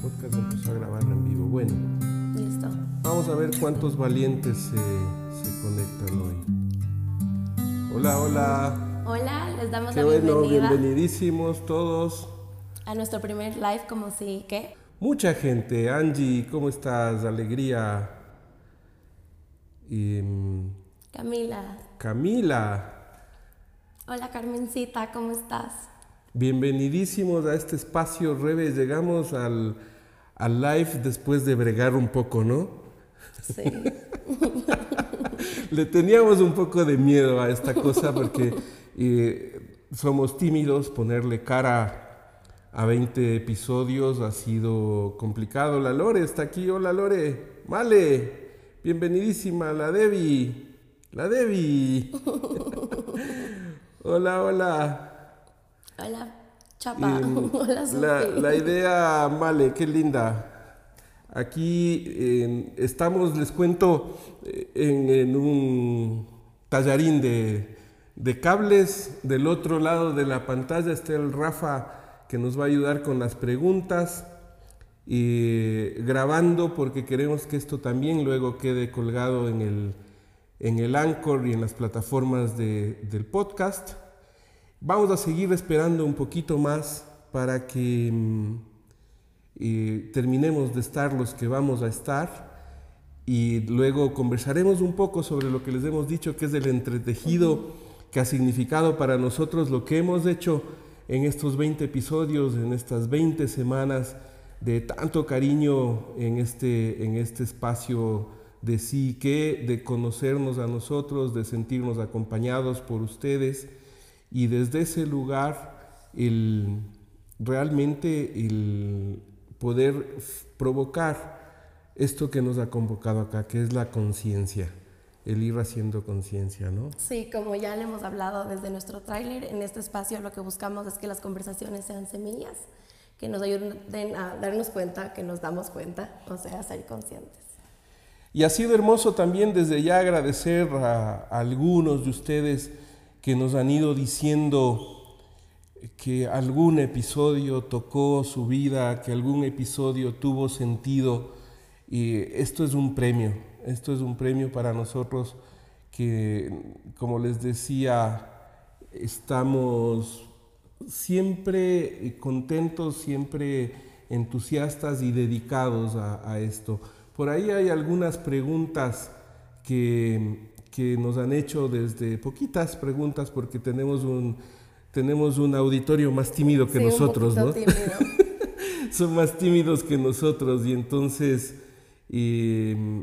[0.00, 1.46] podcast empezó a grabar en vivo.
[1.46, 1.72] Bueno,
[2.34, 2.68] Listo.
[3.02, 7.94] vamos a ver cuántos valientes se, se conectan hoy.
[7.94, 9.02] Hola, hola.
[9.06, 12.28] Hola, les damos Qué la bueno, bienvenida bienvenidísimos todos.
[12.86, 14.76] a nuestro primer live, como si, ¿qué?
[15.00, 15.90] Mucha gente.
[15.90, 17.24] Angie, ¿cómo estás?
[17.24, 18.10] Alegría.
[19.88, 20.70] Y, mm,
[21.12, 21.78] Camila.
[21.98, 22.94] Camila,
[24.06, 25.72] Hola, Carmencita, ¿cómo estás?
[26.34, 28.72] Bienvenidísimos a este espacio, Rebe.
[28.72, 29.76] Llegamos al,
[30.34, 32.70] al live después de bregar un poco, ¿no?
[33.42, 33.62] Sí.
[35.70, 38.52] Le teníamos un poco de miedo a esta cosa porque
[38.96, 42.40] eh, somos tímidos, ponerle cara
[42.72, 45.80] a 20 episodios ha sido complicado.
[45.80, 48.48] La Lore está aquí, hola Lore, vale,
[48.82, 50.66] bienvenidísima, la Debbie,
[51.12, 52.10] la Debbie.
[54.02, 55.07] hola, hola.
[55.98, 56.28] Hola,
[56.78, 57.20] Chapa.
[57.52, 60.54] Hola, la, la idea, vale, qué linda.
[61.32, 62.04] Aquí
[62.76, 64.18] estamos, les cuento,
[64.74, 66.26] en, en un
[66.68, 67.76] tallarín de,
[68.16, 69.18] de cables.
[69.22, 73.18] Del otro lado de la pantalla está el Rafa que nos va a ayudar con
[73.18, 74.26] las preguntas.
[75.06, 79.94] Y grabando porque queremos que esto también luego quede colgado en el,
[80.60, 83.94] en el Anchor y en las plataformas de- del podcast.
[84.80, 88.54] Vamos a seguir esperando un poquito más para que mm,
[89.58, 92.86] eh, terminemos de estar los que vamos a estar
[93.26, 97.70] y luego conversaremos un poco sobre lo que les hemos dicho que es el entretejido
[98.12, 100.62] que ha significado para nosotros lo que hemos hecho
[101.08, 104.14] en estos 20 episodios, en estas 20 semanas
[104.60, 108.28] de tanto cariño en este, en este espacio
[108.62, 113.66] de sí que, de conocernos a nosotros, de sentirnos acompañados por ustedes
[114.30, 115.78] y desde ese lugar
[116.16, 116.80] el,
[117.38, 119.22] realmente el
[119.58, 120.18] poder
[120.56, 121.38] provocar
[121.94, 124.70] esto que nos ha convocado acá, que es la conciencia,
[125.24, 126.90] el ir haciendo conciencia, ¿no?
[126.96, 130.86] Sí, como ya le hemos hablado desde nuestro tráiler, en este espacio lo que buscamos
[130.86, 132.56] es que las conversaciones sean semillas,
[133.18, 137.36] que nos ayuden a darnos cuenta, que nos damos cuenta, o sea, a ser conscientes.
[138.32, 142.70] Y ha sido hermoso también desde ya agradecer a, a algunos de ustedes
[143.20, 144.98] que nos han ido diciendo
[145.96, 151.34] que algún episodio tocó su vida, que algún episodio tuvo sentido.
[151.88, 153.34] Y esto es un premio,
[153.64, 155.36] esto es un premio para nosotros
[155.90, 156.52] que,
[156.96, 158.30] como les decía,
[158.92, 160.24] estamos
[160.86, 163.74] siempre contentos, siempre
[164.10, 166.80] entusiastas y dedicados a, a esto.
[167.16, 169.10] Por ahí hay algunas preguntas
[169.64, 170.47] que,
[170.78, 174.36] que nos han hecho desde poquitas preguntas porque tenemos un,
[174.92, 177.52] tenemos un auditorio más tímido que Sí, un nosotros, ¿no?
[177.52, 177.72] tímido.
[178.92, 181.56] Son más tímidos que nosotros y entonces,
[182.08, 183.02] eh,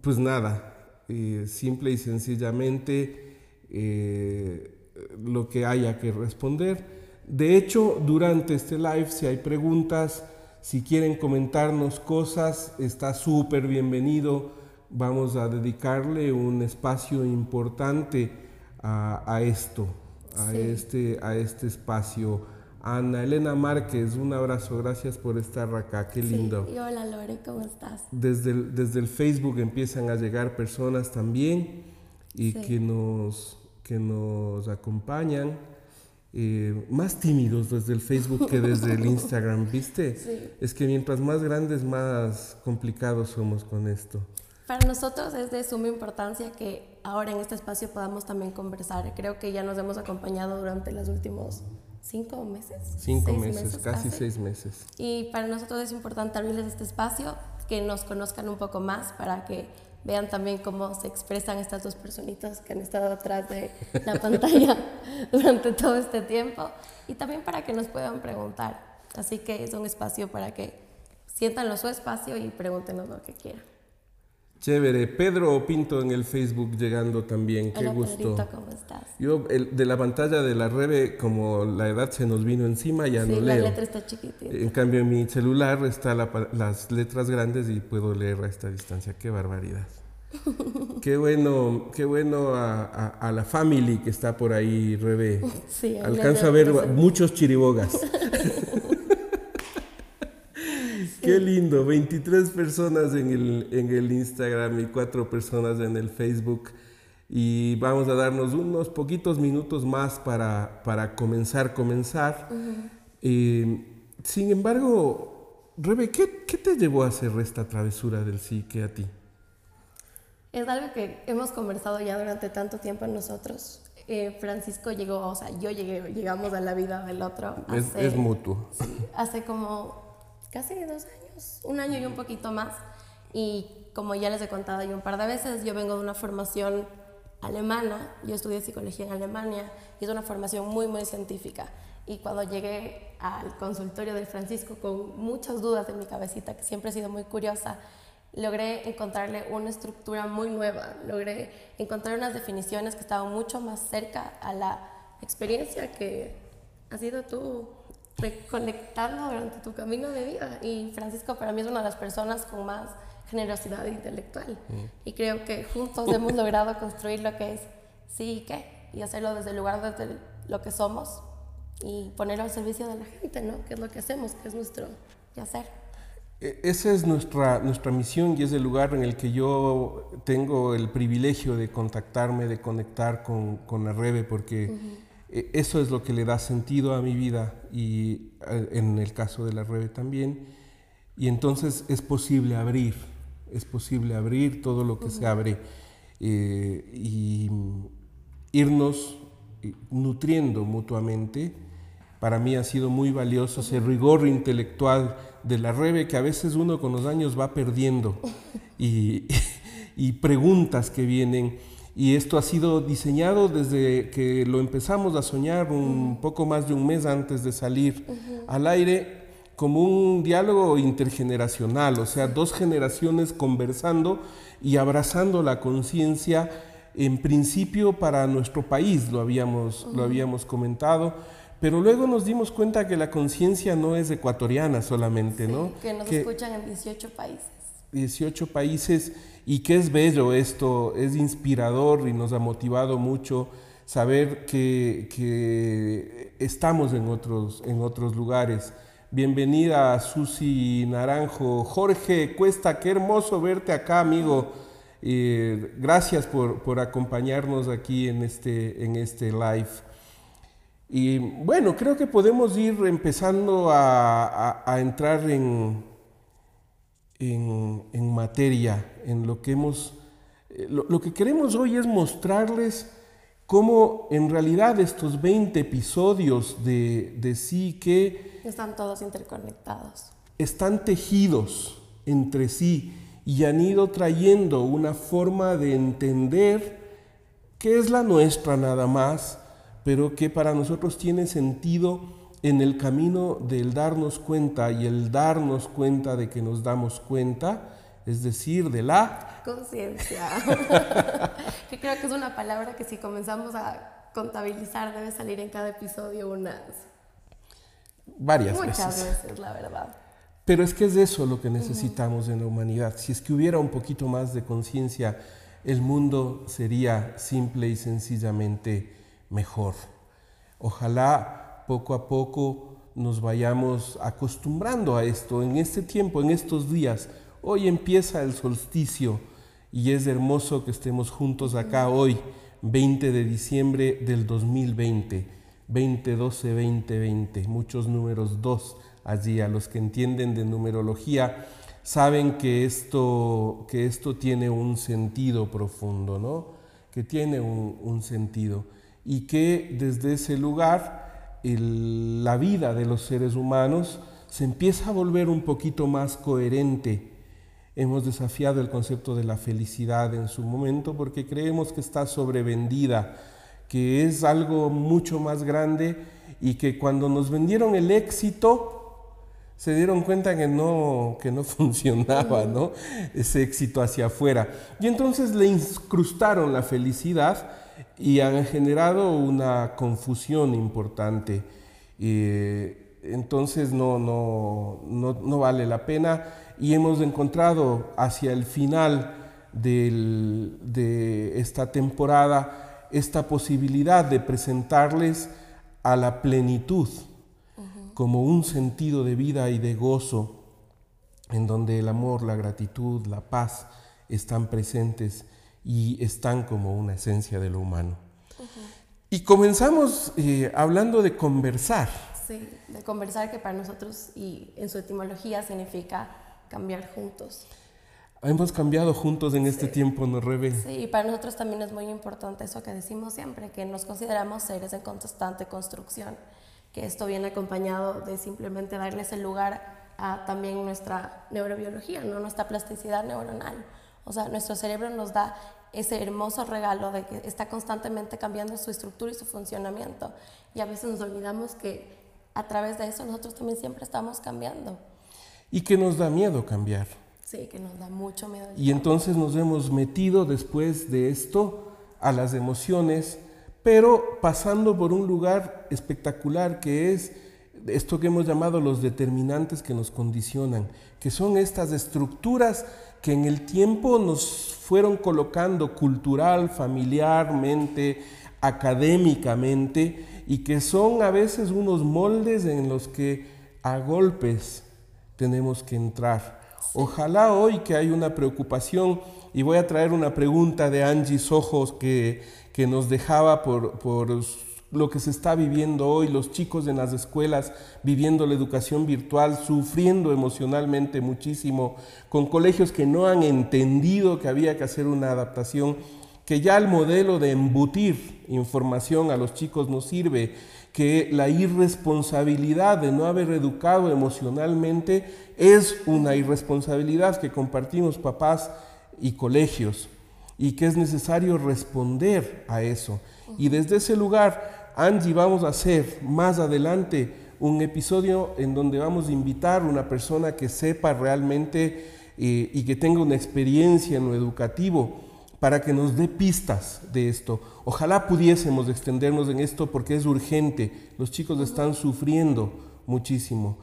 [0.00, 3.34] pues nada, eh, simple y sencillamente
[3.68, 4.92] eh,
[5.24, 6.84] lo que haya que responder.
[7.26, 10.24] De hecho, durante este live, si hay preguntas,
[10.60, 14.61] si quieren comentarnos cosas, está súper bienvenido.
[14.94, 18.30] Vamos a dedicarle un espacio importante
[18.82, 19.86] a, a esto,
[20.36, 20.56] a, Sí.
[20.58, 22.46] este, a este espacio.
[22.84, 26.68] Ana Elena Márquez, un abrazo, gracias por estar acá, qué Sí, lindo.
[26.68, 28.02] Y hola, Lore, ¿cómo estás?
[28.10, 31.84] Desde el, desde el Facebook empiezan a llegar personas también
[32.34, 32.60] y Sí.
[32.62, 35.58] que, nos, que nos acompañan.
[36.34, 40.16] eh, más tímidos desde el Facebook que desde el Instagram, ¿viste?
[40.16, 40.30] Sí.
[40.62, 44.20] Es que mientras más grandes, más complicados somos con esto.
[44.72, 49.12] Para nosotros es de suma importancia que ahora en este espacio podamos también conversar.
[49.14, 51.60] Creo que ya nos hemos acompañado durante los últimos
[52.00, 52.78] cinco meses.
[52.96, 54.86] Cinco seis meses, casi seis meses.
[54.96, 57.36] Y para nosotros es importante abrirles este espacio,
[57.68, 59.68] que nos conozcan un poco más para que
[60.04, 63.70] vean también cómo se expresan estas dos personitas que han estado atrás de
[64.06, 64.78] la pantalla
[65.30, 66.70] durante todo este tiempo
[67.08, 68.80] y también para que nos puedan preguntar.
[69.16, 70.80] Así que es un espacio para que
[71.26, 73.71] siéntanlo su espacio y pregúntenos lo que quieran.
[74.62, 75.08] Chévere.
[75.08, 78.16] Pedro Pinto en el Facebook llegando también, qué Hola, gusto.
[78.16, 79.02] Pedrito, ¿cómo estás?
[79.18, 83.08] Yo el- de la pantalla de la Rebe, como la edad se nos vino encima,
[83.08, 83.64] ya sí, no la leo.
[83.64, 84.54] letra está chiquitita.
[84.54, 86.18] En cambio, en mi celular están
[86.52, 89.14] las letras grandes y puedo leer a esta distancia.
[89.18, 89.84] Qué barbaridad.
[91.02, 95.40] Qué bueno, qué bueno a, a- a la family que está por ahí, Rebe.
[95.68, 97.98] Sí, les a ver muchos chiribogas.
[101.22, 106.70] Qué lindo, 23 personas en el, en el Instagram y 4 personas en el Facebook.
[107.28, 112.48] Y vamos a darnos unos poquitos minutos más para, para comenzar, comenzar.
[113.22, 113.86] Eh,
[114.24, 119.06] sin embargo, Rebe, ¿qué, ¿qué, te llevó a hacer esta travesura del psique a ti?
[120.52, 123.82] Es algo que hemos conversado ya durante tanto tiempo nosotros.
[124.08, 127.64] Eh, Francisco llegó, o sea, yo llegué, llegamos a la vida del otro.
[127.68, 128.68] Hace, es, mutuo.
[128.72, 130.11] Sí, hace como
[130.52, 132.74] casi dos años, un año y un poquito más.
[133.32, 136.14] Y como ya les he contado yo un par de veces, yo vengo de una
[136.14, 136.86] formación
[137.40, 141.68] alemana, yo estudié psicología en Alemania y es una formación muy, muy científica.
[142.06, 146.90] Y cuando llegué al consultorio del Francisco con muchas dudas en mi cabecita, que siempre
[146.90, 147.78] he sido muy curiosa,
[148.34, 154.34] logré encontrarle una estructura muy nueva, logré encontrar unas definiciones que estaban mucho más cerca
[154.40, 154.88] a la
[155.22, 156.34] experiencia que
[156.90, 157.68] has sido tú
[158.18, 160.58] reconectando durante tu camino de vida.
[160.62, 162.90] Y Francisco para mí es una de las personas con más
[163.30, 164.58] generosidad intelectual.
[164.68, 164.84] Mm.
[165.04, 167.60] Y creo que juntos hemos logrado construir lo que es
[168.08, 170.18] sí y qué, y hacerlo desde el lugar desde
[170.48, 171.22] lo que somos
[171.82, 173.64] y ponerlo al servicio de la gente, ¿no?
[173.64, 174.86] Que es lo que hacemos, que es nuestro
[175.40, 175.64] hacer.
[176.40, 180.74] E, esa es nuestra, nuestra misión y es el lugar en el que yo tengo
[180.74, 184.76] el privilegio de contactarme, de conectar con, con la Rebe, porque
[185.52, 188.32] eso es lo que le da sentido a mi vida y
[188.70, 190.46] en el caso de la Rebe también.
[191.16, 192.94] Y entonces es posible abrir,
[193.52, 195.58] es posible abrir todo lo que se abre
[196.20, 197.50] eh, y
[198.52, 199.18] irnos
[199.62, 201.54] eh, nutriendo mutuamente.
[202.20, 206.54] Para mí ha sido muy valioso ese rigor intelectual de la Rebe que a veces
[206.54, 208.20] uno con los años va perdiendo
[209.96, 211.58] y, preguntas que vienen.
[211.94, 216.74] Y esto ha sido diseñado desde que lo empezamos a soñar un poco más de
[216.74, 218.06] un mes antes de salir
[218.46, 219.22] al aire
[219.56, 224.20] como un diálogo intergeneracional, o sea, dos generaciones conversando
[224.62, 226.50] y abrazando la conciencia
[226.94, 231.14] en principio para nuestro país, lo habíamos, lo habíamos comentado,
[231.60, 235.72] pero luego nos dimos cuenta que la conciencia no es ecuatoriana solamente, ¿no?
[235.80, 237.46] Que nos escuchan en 18 países.
[237.92, 239.12] 18 países
[239.44, 243.48] y que es bello esto, es inspirador y nos ha motivado mucho
[243.84, 248.72] saber que, que estamos en otros, en otros lugares.
[249.10, 251.64] Bienvenida a Susi Naranjo.
[251.64, 254.52] Jorge Cuesta, qué hermoso verte acá, amigo.
[255.02, 259.68] Eh, gracias por, por, acompañarnos aquí en este, en este live.
[260.88, 265.91] Y bueno, creo que podemos ir empezando a, entrar en, en,
[268.22, 268.74] materia,
[269.04, 269.94] en lo que hemos...
[270.50, 272.90] Eh, lo, que queremos hoy es mostrarles
[273.46, 278.40] cómo en realidad estos 20 episodios de, de sí que...
[278.44, 280.12] Están todos interconectados.
[280.38, 286.80] Están tejidos entre sí y han ido trayendo una forma de entender
[287.58, 289.38] que es la nuestra nada más
[289.84, 292.00] pero que para nosotros tiene sentido
[292.42, 297.68] en el camino del darnos cuenta y el darnos cuenta de que nos damos cuenta,
[298.06, 300.28] es decir, de la conciencia,
[301.70, 305.70] que creo que es una palabra que si comenzamos a contabilizar debe salir en cada
[305.70, 306.60] episodio unas
[308.18, 309.96] varias muchas veces, la verdad.
[310.44, 312.96] Pero es que es eso lo que necesitamos en la humanidad.
[312.96, 315.20] Si es que hubiera un poquito más de conciencia,
[315.64, 318.96] el mundo sería simple y sencillamente
[319.30, 319.74] mejor.
[320.58, 327.08] Ojalá poco a poco nos vayamos acostumbrando a esto en este tiempo, en estos días.
[327.44, 329.18] Hoy empieza el solsticio
[329.72, 332.16] y es hermoso que estemos juntos acá hoy,
[332.62, 335.26] 20 de diciembre del 2020,
[335.66, 339.40] 2012 2020, muchos números 2 allí.
[339.40, 341.48] A los que entienden de numerología
[341.82, 346.46] saben que esto, que esto tiene un sentido profundo, ¿no?
[346.92, 348.66] Que tiene un sentido
[349.04, 355.28] y que desde ese lugar la vida de los seres humanos se empieza a volver
[355.28, 357.11] un poquito más coherente.
[357.74, 363.16] Hemos desafiado el concepto de la felicidad en su momento porque creemos que está sobrevendida,
[363.66, 365.96] que es algo mucho más grande
[366.42, 368.82] y que cuando nos vendieron el éxito,
[369.56, 372.72] se dieron cuenta que no, que no funcionaba, ¿no?
[373.14, 374.52] Ese éxito hacia afuera.
[374.78, 377.52] Y entonces le incrustaron la felicidad
[377.96, 381.42] y han generado una confusión importante.
[383.02, 386.24] Entonces no, no, no, vale la pena
[386.58, 389.14] y hemos encontrado hacia el final
[389.52, 395.30] de esta temporada esta posibilidad de presentarles
[395.82, 396.88] a la plenitud
[397.94, 400.44] como un sentido de vida y de gozo
[401.30, 403.66] en donde el amor, la gratitud, la paz
[404.08, 405.24] están presentes
[405.64, 407.96] y están como una esencia de lo humano.
[409.08, 411.88] Y comenzamos eh, hablando de conversar.
[412.32, 416.08] Sí, de conversar que para nosotros y en su etimología significa
[416.48, 417.46] cambiar juntos.
[418.22, 420.50] Hemos cambiado juntos en este tiempo, ¿no, Rebe?
[420.52, 424.44] Sí, y para nosotros también es muy importante eso que decimos siempre, que nos consideramos
[424.44, 426.16] seres en constante construcción,
[426.72, 432.18] que esto viene acompañado de simplemente darles el lugar a también nuestra neurobiología, ¿no?
[432.18, 433.62] nuestra plasticidad neuronal.
[434.04, 435.36] O sea, nuestro cerebro nos da
[435.74, 440.12] ese hermoso regalo de que está constantemente cambiando su estructura y su funcionamiento.
[440.54, 442.01] Y a veces nos olvidamos que
[442.34, 444.78] a través de eso nosotros también siempre estamos cambiando.
[445.50, 446.86] Y que nos da miedo cambiar.
[447.24, 448.48] Sí, que nos da mucho miedo.
[448.56, 453.18] Y entonces nos hemos metido después de esto a las emociones,
[453.62, 457.12] pero pasando por un lugar espectacular que es
[457.66, 462.64] esto que hemos llamado los determinantes que nos condicionan, que son estas estructuras
[463.00, 468.02] que en el tiempo nos fueron colocando cultural, familiarmente,
[468.40, 473.26] académicamente, y que son a veces unos moldes en los que
[473.62, 474.64] a golpes
[475.16, 476.40] tenemos que entrar.
[476.72, 479.02] Ojalá hoy que hay una preocupación,
[479.34, 482.22] y voy a traer una pregunta de Angie Ojos que,
[482.54, 484.08] que nos dejaba por, por
[484.70, 489.36] lo que se está viviendo hoy, los chicos en las escuelas viviendo la educación virtual,
[489.36, 491.76] sufriendo emocionalmente muchísimo,
[492.08, 495.76] con colegios que no han entendido que había que hacer una adaptación,
[496.24, 500.34] que ya el modelo de embutir información a los chicos no sirve,
[500.72, 505.04] que la irresponsabilidad de no haber educado emocionalmente
[505.36, 508.50] es una irresponsabilidad que compartimos papás
[509.00, 509.88] y colegios
[510.38, 513.00] y que es necesario responder a eso.
[513.36, 519.08] Y desde ese lugar, Angie, vamos a hacer más adelante un episodio en donde vamos
[519.08, 521.86] a invitar a una persona que sepa realmente
[522.16, 525.11] eh, y que tenga una experiencia en lo educativo
[525.42, 527.40] para que nos dé pistas de esto.
[527.64, 530.92] Ojalá pudiésemos extendernos en esto porque es urgente.
[530.98, 533.58] Los chicos están sufriendo muchísimo.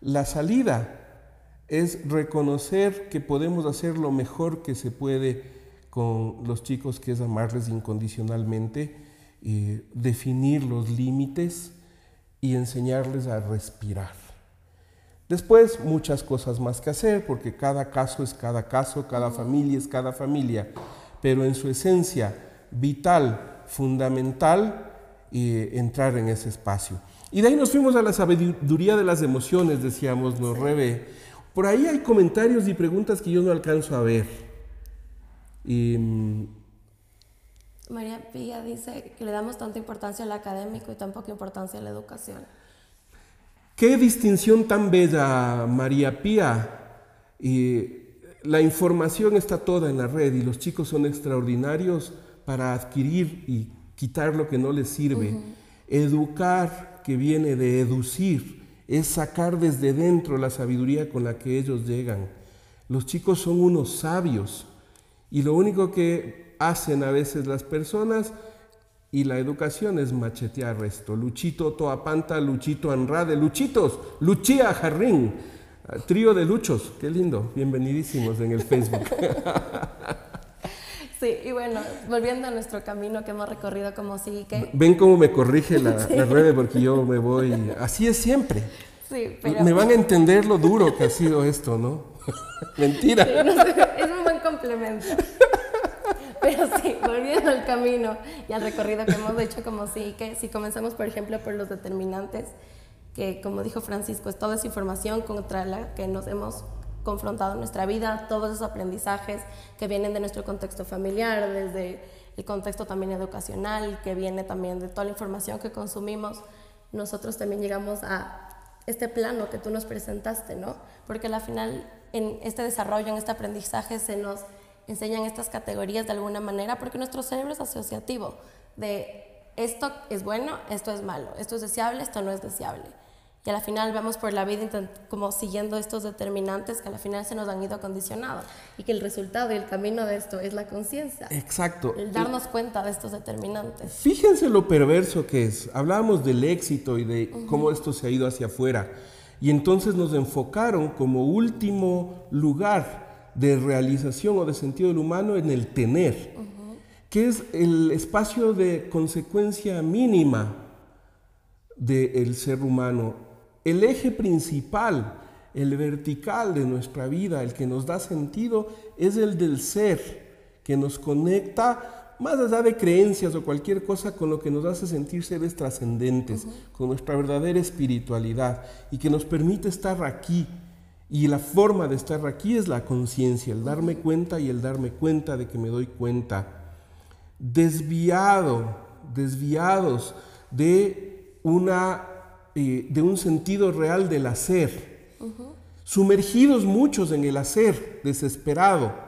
[0.00, 1.00] La salida
[1.66, 5.42] es reconocer que podemos hacer lo mejor que se puede
[5.90, 8.96] con los chicos, que es amarles incondicionalmente,
[9.42, 11.72] eh, definir los límites
[12.40, 14.14] y enseñarles a respirar.
[15.28, 19.88] Después muchas cosas más que hacer, porque cada caso es cada caso, cada familia es
[19.88, 20.70] cada familia
[21.24, 22.36] pero en su esencia
[22.70, 24.92] vital, fundamental,
[25.32, 27.00] eh, entrar en ese espacio.
[27.30, 31.08] Y de ahí nos fuimos a la sabiduría de las emociones, decíamos, nos reve.
[31.54, 34.26] Por ahí hay comentarios y preguntas que yo no alcanzo a ver.
[35.64, 36.44] Mm,
[37.88, 41.82] María Pía dice que le damos tanta importancia al académico y tan poca importancia a
[41.82, 42.44] la educación.
[43.76, 46.80] Qué distinción tan bella, María Pía.
[47.40, 48.03] Y
[48.44, 52.12] la información está toda en la red y los chicos son extraordinarios
[52.44, 55.40] para adquirir y quitar lo que no les sirve.
[55.88, 61.86] Educar, que viene de educir, es sacar desde dentro la sabiduría con la que ellos
[61.86, 62.28] llegan.
[62.88, 64.66] Los chicos son unos sabios
[65.30, 68.32] y lo único que hacen a veces las personas
[69.10, 71.16] y la educación es machetear esto.
[71.16, 75.32] Luchito Toapanta, Luchito Anrade, Luchitos, Luchía Jarrín.
[76.06, 79.04] Trío de Luchos, qué lindo, bienvenidísimos en el Facebook.
[81.20, 84.68] Sí, y bueno, volviendo a nuestro camino que hemos recorrido como sí que...
[84.74, 87.72] Ven cómo me corrige la, red porque yo me voy...
[87.80, 88.62] Así es siempre.
[89.08, 89.64] Sí, pero...
[89.64, 92.18] Me van a entender lo duro que ha sido esto, ¿no?
[92.76, 93.22] Mentira.
[93.22, 95.06] es un buen complemento.
[96.42, 100.48] Pero sí, volviendo al camino y al recorrido que hemos hecho como sí que si
[100.48, 102.44] comenzamos, por ejemplo, por los determinantes,
[103.14, 106.64] que como dijo Francisco, es toda esa información contra la que nos hemos
[107.04, 109.40] confrontado en nuestra vida, todos esos aprendizajes
[109.78, 112.02] que vienen de nuestro contexto familiar, desde
[112.36, 116.42] el contexto también educacional, que viene también de toda la información que consumimos,
[116.90, 118.48] nosotros también llegamos a
[118.86, 120.74] este plano que tú nos presentaste, ¿no?
[121.06, 124.40] Porque al final en este desarrollo, en este aprendizaje se nos
[124.86, 128.34] enseñan estas categorías de alguna manera, porque nuestro cerebro es asociativo,
[128.76, 133.03] de esto es bueno, esto es malo, esto es deseable, esto no es deseable
[133.46, 136.98] y a la final vamos por la vida como siguiendo estos determinantes que a la
[136.98, 138.46] final se nos han ido acondicionados
[138.78, 141.28] y que el resultado y el camino de esto es la conciencia.
[141.30, 141.94] Exacto.
[141.94, 143.92] El darnos cuenta de estos determinantes.
[143.92, 145.68] Fíjense lo perverso que es.
[145.74, 148.90] Hablábamos del éxito y de cómo esto se ha ido hacia afuera.
[149.42, 155.50] Y entonces nos enfocaron como último lugar de realización o de sentido del humano en
[155.50, 156.34] el tener,
[157.10, 160.56] que es el espacio de consecuencia mínima
[161.76, 163.33] del ser humano
[163.64, 165.20] el eje principal,
[165.54, 168.68] el vertical de nuestra vida, el que nos da sentido,
[168.98, 170.24] es el del ser,
[170.62, 174.86] que nos conecta más allá de creencias o cualquier cosa con lo que nos hace
[174.86, 180.46] sentir seres trascendentes, con nuestra verdadera espiritualidad y que nos permite estar aquí.
[181.10, 184.90] Y la forma de estar aquí es la conciencia, el darme cuenta y el darme
[184.90, 186.46] cuenta de que me doy cuenta.
[187.38, 188.76] Desviado,
[189.14, 190.14] desviados
[190.50, 192.06] de, una,
[192.54, 194.94] eh, de un sentido real del hacer.
[195.84, 199.04] Sumergidos muchos en el hacer, desesperado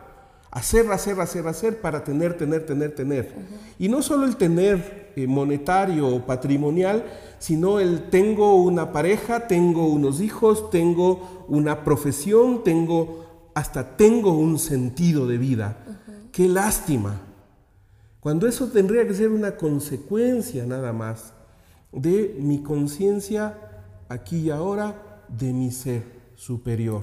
[0.56, 3.34] Hacer, hacer, hacer, hacer para tener, tener, tener, tener.
[3.78, 7.04] Y no solo el tener eh, monetario o patrimonial,
[7.38, 14.58] sino el tengo una pareja, tengo unos hijos, tengo una profesión, tengo, hasta tengo un
[14.58, 15.76] sentido de vida.
[16.32, 17.20] Qué lástima.
[18.20, 21.34] Cuando eso tendría que ser una consecuencia nada más
[21.96, 23.58] de mi conciencia
[24.08, 26.04] aquí y ahora, de mi ser
[26.36, 27.02] superior.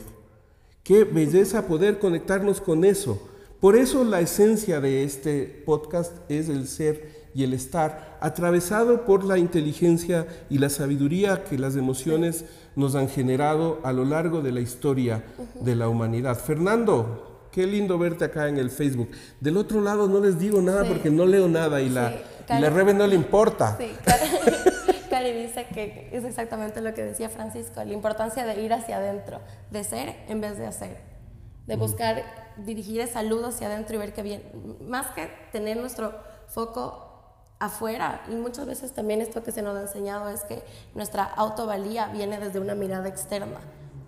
[0.83, 3.19] Qué belleza poder conectarnos con eso
[3.63, 9.23] por eso la esencia de este podcast es el ser y el estar, atravesado por
[9.23, 12.43] la inteligencia y la sabiduría que las emociones
[12.75, 15.23] nos han generado a lo largo de la historia
[15.61, 16.37] de la humanidad.
[16.37, 19.11] Fernando, qué lindo verte acá en el Facebook.
[19.39, 22.13] Del otro lado no les digo nada porque no leo nada y la,
[22.47, 23.77] la Rebe no le importa.
[23.77, 23.95] Sí,
[25.09, 29.39] Cari dice que es exactamente lo que decía Francisco, la importancia de ir hacia adentro,
[29.71, 30.97] de ser en vez de hacer,
[31.65, 32.23] de buscar
[32.57, 34.43] dirigir esa luz hacia adentro y ver que bien,
[34.81, 36.13] más que tener nuestro
[36.47, 37.09] foco
[37.59, 40.63] afuera, y muchas veces también esto que se nos ha enseñado es que
[40.95, 43.61] nuestra autovalía viene desde una mirada externa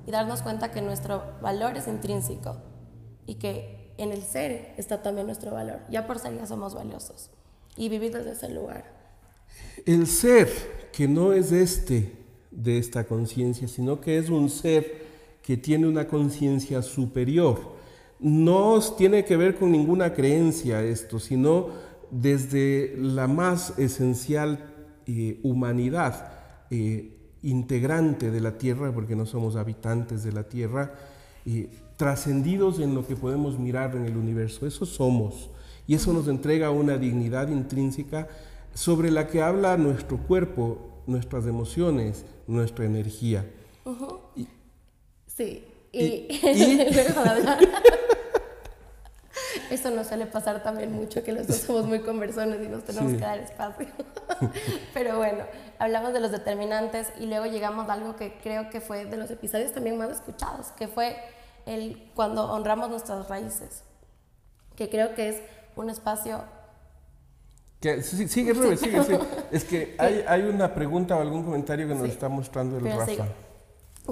[0.06, 2.58] y darnos cuenta que nuestro valor es intrínseco
[3.26, 5.80] y que en el ser está también nuestro valor.
[5.90, 7.32] Ya por ser ya somos valiosos
[7.78, 8.86] y vivir desde ese lugar.
[9.86, 10.50] El ser
[10.92, 12.12] que no es este
[12.52, 15.06] de esta conciencia, sino que es un ser
[15.42, 17.76] que tiene una conciencia superior
[18.20, 21.70] no tiene que ver con ninguna creencia esto, sino
[22.12, 24.74] desde la más esencial
[25.06, 26.32] eh, humanidad
[26.70, 27.12] eh,
[27.44, 30.94] integrante de la tierra, porque no somos habitantes de la tierra,
[31.46, 34.66] eh, trascendidos en lo que podemos mirar en el universo.
[34.66, 35.50] Eso somos.
[35.88, 38.28] Y eso nos entrega una dignidad intrínseca
[38.74, 43.46] sobre la que habla nuestro cuerpo, nuestras emociones, nuestra energía.
[45.28, 45.66] sí.
[45.92, 46.28] Y,
[49.70, 53.14] Eso nos suele pasar también mucho, que los dos somos muy conversones y nos tenemos
[53.14, 53.88] que dar espacio.
[54.94, 55.46] Pero bueno,
[55.80, 59.32] hablamos de los determinantes y luego llegamos a algo que creo que fue de los
[59.32, 61.16] episodios también más escuchados, que fue
[61.66, 63.84] el cuando honramos nuestras raíces,
[64.76, 65.42] que creo que es
[65.76, 66.44] un espacio...
[67.80, 69.20] Que, sí, sigue, Rubén, sigue, sigue.
[69.52, 73.28] Es que hay, hay, una pregunta o algún comentario que nos está mostrando el Rafa.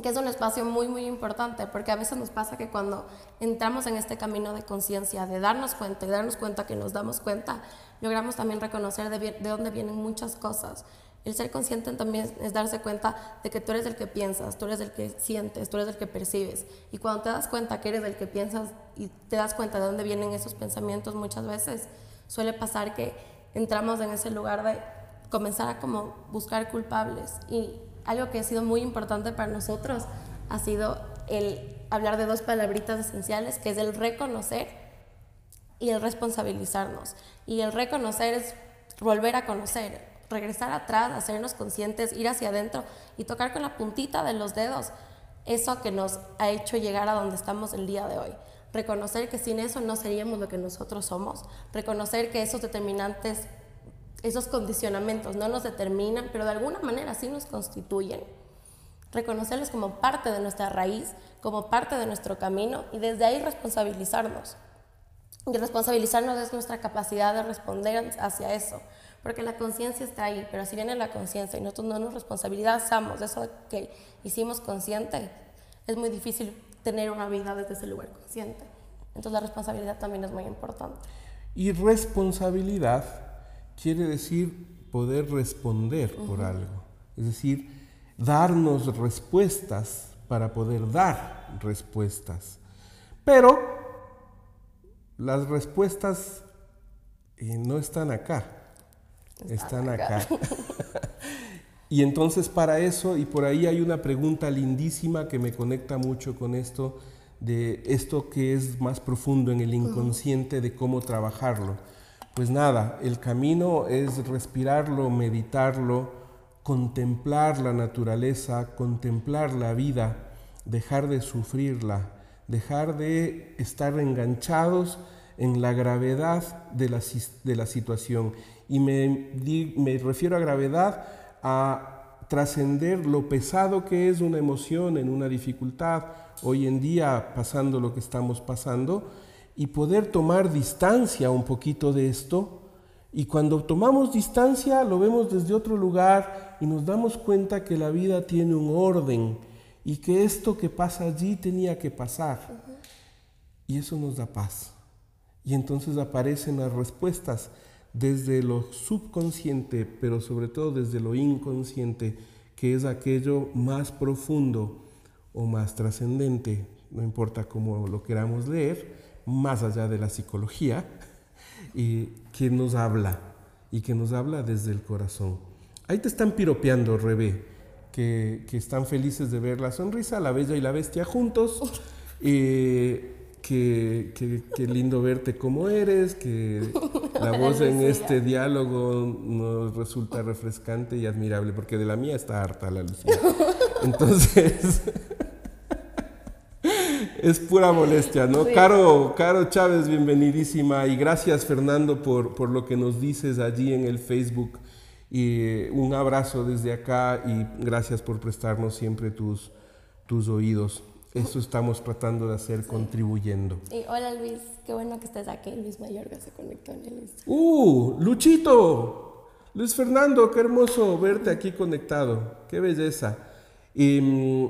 [0.02, 3.08] que es un espacio muy, muy importante, porque a veces nos pasa que cuando
[3.40, 7.20] entramos en este camino de conciencia, de darnos cuenta y darnos cuenta que nos damos
[7.20, 7.64] cuenta,
[8.02, 10.86] logramos también reconocer de, de, dónde vienen muchas cosas.
[11.26, 14.66] El ser consciente también es darse cuenta de que tú eres el que piensas, tú
[14.66, 16.66] eres el que sientes, tú eres el que percibes.
[16.92, 19.86] Y cuando te das cuenta que eres el que piensas y te das cuenta de
[19.86, 21.88] dónde vienen esos pensamientos, muchas veces
[22.28, 23.14] suele pasar que
[23.54, 24.80] entramos en ese lugar de
[25.30, 27.72] comenzar a como buscar culpables y
[28.06, 30.04] algo que ha sido muy importante para nosotros
[30.50, 34.68] ha sido el hablar de dos palabritas esenciales, que es el reconocer
[35.80, 37.16] y el responsabilizarnos.
[37.46, 38.56] Y el reconocer es
[39.00, 42.84] volver a conocer, regresar atrás, hacernos conscientes, ir hacia adentro
[43.18, 44.92] y tocar con la puntita de los dedos
[45.46, 48.34] eso que nos ha hecho llegar a donde estamos el día de hoy.
[48.72, 51.44] Reconocer que sin eso no seríamos lo que nosotros somos.
[51.72, 53.42] Reconocer que esos determinantes
[54.24, 58.24] esos condicionamientos no nos determinan, pero de alguna manera sí nos constituyen.
[59.12, 64.56] Reconocerlos como parte de nuestra raíz, como parte de nuestro camino y desde ahí responsabilizarnos.
[65.46, 68.82] Y responsabilizarnos es nuestra capacidad de responder hacia eso,
[69.24, 73.20] porque la conciencia está ahí, pero si viene la conciencia y nosotros no nos responsabilizamos
[73.22, 73.90] de eso que
[74.24, 75.32] hicimos consciente,
[75.88, 78.66] es muy difícil tener una vida desde ese lugar consciente.
[79.16, 81.00] Entonces la responsabilidad también es muy importante.
[81.56, 83.06] Y responsabilidad
[83.82, 86.84] quiere decir poder responder por algo,
[87.16, 87.70] es decir,
[88.18, 92.60] darnos respuestas para poder dar respuestas.
[93.24, 93.60] Pero
[95.18, 96.44] las respuestas
[97.38, 98.46] eh, no están acá,
[99.50, 100.28] están, acá.
[101.90, 106.36] y entonces para eso, y por ahí hay una pregunta lindísima que me conecta mucho
[106.36, 107.00] con esto,
[107.40, 111.78] de esto que es más profundo en el inconsciente, de cómo trabajarlo
[112.34, 116.12] pues nada, el camino es respirarlo, meditarlo,
[116.64, 120.32] contemplar la naturaleza, contemplar la vida,
[120.66, 122.10] dejar de sufrirla,
[122.48, 124.98] dejar de estar enganchados
[125.38, 127.02] en la gravedad de la,
[127.44, 128.34] de la situación.
[128.74, 129.30] Y me,
[129.78, 131.06] me refiero a gravedad
[131.44, 136.06] a trascender lo pesado que es una emoción en una dificultad,
[136.42, 139.12] hoy en día pasando lo que estamos pasando,
[139.56, 142.64] y poder tomar distancia un poquito de esto.
[143.12, 147.92] Y cuando tomamos distancia lo vemos desde otro lugar y nos damos cuenta que la
[147.92, 149.38] vida tiene un orden
[149.86, 152.40] y que esto que pasa allí tenía que pasar.
[153.68, 154.74] Y eso nos da paz.
[155.46, 157.52] Y entonces aparecen las respuestas
[157.94, 162.18] desde lo subconsciente, pero sobre todo desde lo inconsciente,
[162.56, 164.84] que es aquello más profundo
[165.34, 170.86] o más trascendente, no importa cómo lo queramos leer, más allá de la psicología,
[171.74, 173.20] y que nos habla,
[173.72, 175.38] y que nos habla desde el corazón.
[175.88, 177.46] Ahí te están piropeando, Rebe,
[177.92, 181.82] que, que están felices de ver la sonrisa, la bella y la bestia juntos.
[182.26, 183.13] Eh,
[183.44, 184.14] Qué,
[184.58, 186.62] lindo verte como eres, que
[187.22, 192.42] la voz en este diálogo nos resulta refrescante y admirable, porque de la mía está
[192.42, 193.20] harta la Lucía.
[193.84, 194.84] Entonces,
[197.22, 198.46] es pura molestia, ¿no?
[198.46, 203.84] Caro, Caro Chávez, bienvenidísima y gracias Fernando por, por lo que nos dices allí en
[203.84, 204.58] el Facebook.
[205.12, 209.52] Y un abrazo desde acá y gracias por prestarnos siempre tus,
[210.08, 210.82] tus oídos.
[211.14, 213.62] Eso estamos tratando de hacer contribuyendo.
[213.72, 215.52] Y hola Luis, qué bueno que estés aquí.
[215.52, 217.38] Luis Mayorga se conectó en el Instagram.
[217.38, 217.98] ¡Uh!
[218.00, 219.30] ¡Luchito!
[219.54, 222.38] Luis Fernando, qué hermoso verte aquí conectado.
[222.48, 223.18] ¡Qué belleza!
[223.76, 224.48] Mm,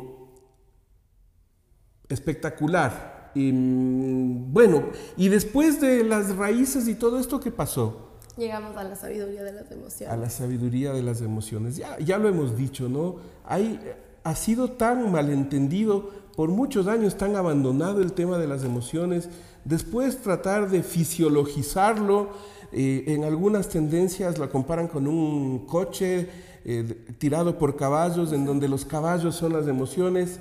[2.08, 3.32] espectacular.
[3.36, 4.84] Y, mm, bueno,
[5.18, 8.12] y después de las raíces y todo esto, ¿qué pasó?
[8.38, 10.14] Llegamos a la sabiduría de las emociones.
[10.14, 11.76] A la sabiduría de las emociones.
[11.76, 13.18] Ya, ya lo hemos dicho, ¿no?
[13.44, 13.80] Hay,
[14.24, 19.30] ha sido tan malentendido por muchos años tan abandonado el tema de las emociones,
[19.66, 22.30] después tratar de fisiologizarlo,
[22.72, 26.28] eh, en algunas tendencias la comparan con un coche
[26.66, 30.40] eh, tirado por caballos, en donde los caballos son las emociones,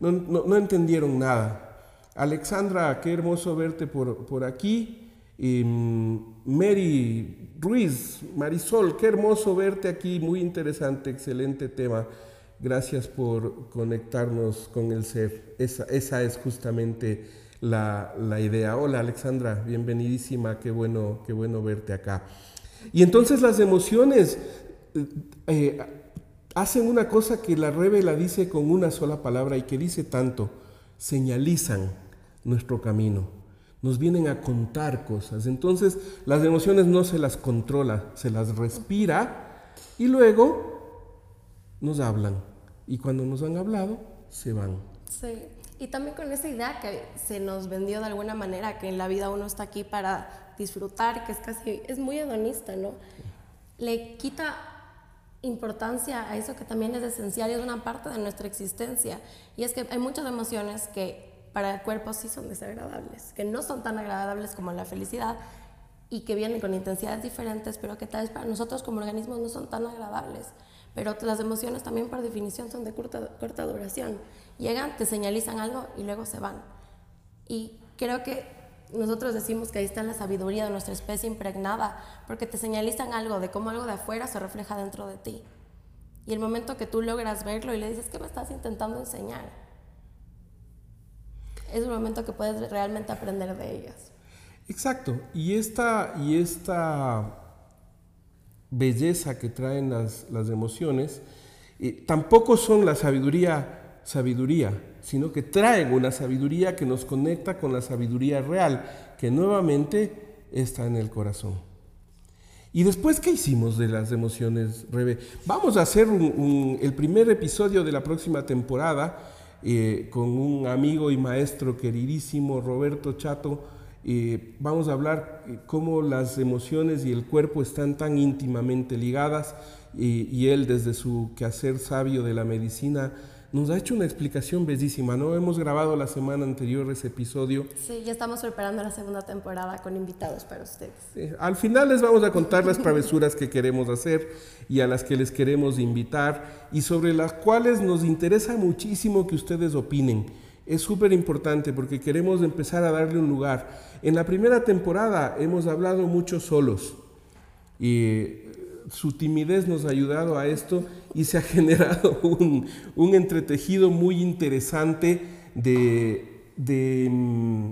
[0.00, 1.70] no, entendieron nada.
[2.14, 5.10] Alexandra, qué hermoso verte por, aquí.
[5.38, 12.06] Mm, Mary Ruiz, Marisol, qué hermoso verte aquí, muy interesante, excelente tema.
[12.60, 15.56] Gracias por conectarnos con el ser.
[15.58, 17.26] Esa, es justamente
[17.60, 18.76] la, la, idea.
[18.76, 22.24] Hola Alexandra, bienvenidísima, qué bueno, qué bueno verte acá.
[22.92, 24.38] Y entonces las emociones
[24.94, 25.06] eh,
[25.46, 25.78] eh,
[26.54, 30.50] hacen una cosa que la revela dice con una sola palabra y que dice tanto,
[30.96, 31.90] señalizan
[32.44, 33.28] nuestro camino,
[33.82, 35.46] nos vienen a contar cosas.
[35.46, 40.73] Entonces las emociones no se las controla, se las respira y luego
[41.84, 42.42] nos hablan.
[42.86, 43.98] Y cuando nos han hablado,
[44.30, 44.78] se van.
[45.08, 45.44] Sí.
[45.78, 49.08] Y también con esa idea que se nos vendió de alguna manera, que en la
[49.08, 52.92] vida uno está aquí para disfrutar, que es casi, es muy hedonista, ¿no?
[53.78, 54.54] Le quita
[55.42, 59.20] importancia a eso que también es esencial y es una parte de nuestra existencia.
[59.56, 63.62] Y es que hay muchas emociones que para el cuerpo sí son desagradables, que no
[63.62, 65.36] son tan agradables como la felicidad
[66.08, 69.48] y que vienen con intensidades diferentes, pero que tal vez para nosotros como organismos no
[69.48, 70.46] son tan agradables.
[70.94, 74.18] Pero las emociones también por definición son de corta, duración.
[74.58, 76.62] Llegan, te señalizan algo y luego se van.
[77.48, 78.46] Y creo que
[78.92, 83.40] nosotros decimos que ahí está la sabiduría de nuestra especie impregnada, porque te señalizan algo
[83.40, 85.42] de cómo algo de afuera se refleja dentro de ti.
[86.26, 89.50] Y el momento que tú logras verlo y le dices, ¿qué me estás intentando enseñar?
[91.72, 94.12] Es un momento que puedes realmente aprender de ellas.
[94.68, 95.20] Exacto.
[95.34, 97.43] Y esta, y esta
[98.76, 101.22] belleza que traen las, emociones,
[102.06, 107.80] tampoco son la sabiduría, sabiduría, sino que traen una sabiduría que nos conecta con la
[107.80, 108.84] sabiduría real,
[109.18, 110.12] que nuevamente
[110.52, 111.54] está en el corazón.
[112.72, 114.86] Y después, ¿qué hicimos de las emociones?
[115.46, 119.30] Vamos a hacer el primer episodio de la próxima temporada
[119.62, 123.64] eh, con un amigo y maestro queridísimo, Roberto Chato,
[124.58, 129.54] vamos a hablar eh, cómo las emociones y el cuerpo están tan íntimamente ligadas
[129.96, 133.12] y, él desde su quehacer sabio de la medicina
[133.52, 135.36] nos ha hecho una explicación bellísima, ¿no?
[135.36, 137.66] Hemos grabado la semana anterior ese episodio.
[137.76, 141.36] Sí, ya estamos preparando la segunda temporada con invitados para ustedes.
[141.38, 144.28] al final les vamos a contar las travesuras que queremos hacer
[144.68, 149.36] y a las que les queremos invitar y sobre las cuales nos interesa muchísimo que
[149.36, 150.26] ustedes opinen
[150.66, 153.80] es súper importante porque queremos empezar a darle un lugar.
[154.02, 156.94] En la primera temporada hemos hablado mucho solos
[157.78, 158.52] y eh,
[158.90, 165.22] su timidez nos ha ayudado a esto y se ha generado un, entretejido muy interesante
[165.54, 167.70] de, mm,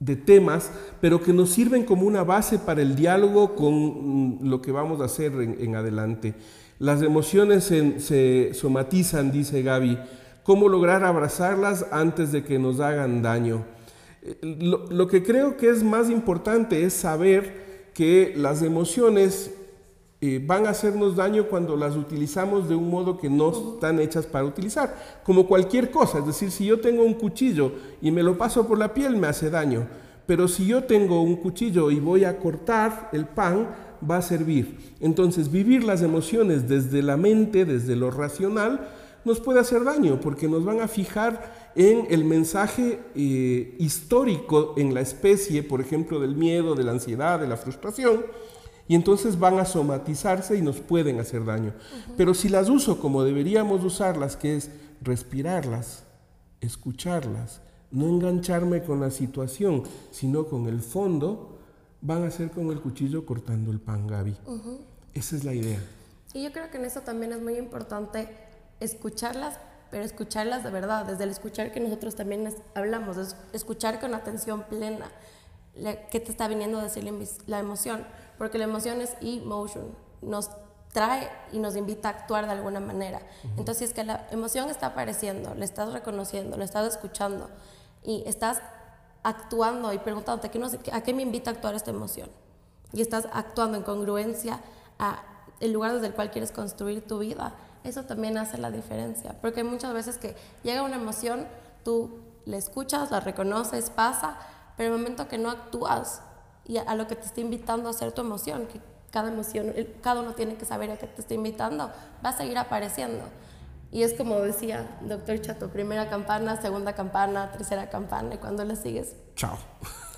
[0.00, 4.60] de temas, pero que nos sirven como una base para el diálogo con mm, lo
[4.60, 6.34] que vamos a hacer en, adelante.
[6.78, 9.98] Las emociones se, somatizan, dice Gaby.
[10.44, 13.64] ¿Cómo lograr abrazarlas antes de que nos hagan daño?
[14.22, 14.36] Eh,
[14.90, 19.52] lo, que creo que es más importante es saber que las emociones
[20.20, 24.26] eh, van a hacernos daño cuando las utilizamos de un modo que no están hechas
[24.26, 28.36] para utilizar, como cualquier cosa, es decir, si yo tengo un cuchillo y me lo
[28.36, 29.86] paso por la piel me hace daño,
[30.26, 33.68] pero si yo tengo un cuchillo y voy a cortar el pan,
[34.08, 34.94] va a servir.
[35.00, 38.88] Entonces, vivir las emociones desde la mente, desde lo racional,
[39.24, 44.94] nos puede hacer daño, porque nos van a fijar en el mensaje eh, histórico en
[44.94, 48.24] la especie, por ejemplo, del miedo, de la ansiedad, de la frustración,
[48.86, 51.72] y entonces van a somatizarse y nos pueden hacer daño.
[52.16, 56.04] Pero si las uso como deberíamos usarlas, que es respirarlas,
[56.60, 61.58] escucharlas, no engancharme con la situación, sino con el fondo,
[62.02, 64.36] van a ser con el cuchillo cortando el pan, Gaby.
[65.14, 65.82] Esa es la idea.
[66.34, 68.28] Y yo creo que en eso también es muy importante
[68.80, 69.58] escucharlas,
[69.90, 75.10] pero escucharlas de verdad, desde el escuchar que nosotros también hablamos, escuchar con atención plena
[76.10, 77.04] qué te está viniendo a decir
[77.46, 78.06] la emoción
[78.38, 80.50] porque la emoción es emotion, nos
[80.92, 83.20] trae y nos invita a actuar de alguna manera.
[83.56, 87.50] Entonces, si es que la emoción está apareciendo, le estás reconociendo, le estás escuchando
[88.02, 88.60] y estás
[89.22, 90.50] actuando y preguntándote
[90.92, 92.28] ¿a qué me invita a actuar esta emoción?
[92.92, 94.60] Y estás actuando en congruencia
[94.98, 95.22] a
[95.60, 97.54] el lugar desde el cual quieres construir tu vida.
[97.84, 101.46] Eso también hace la diferencia, porque muchas veces que llega una emoción,
[101.84, 104.38] tú la escuchas, la reconoces, pasa,
[104.76, 106.22] pero el momento que no actúas,
[106.66, 110.22] y a, lo que te está invitando a hacer tu emoción, que cada emoción, cada
[110.22, 111.90] uno tiene que saber a qué te está invitando,
[112.24, 113.22] va a seguir apareciendo.
[113.92, 118.76] Y es como decía doctor Chato, primera campana, segunda campana, tercera campana, y cuando le
[118.76, 119.14] sigues...
[119.36, 119.58] Chao.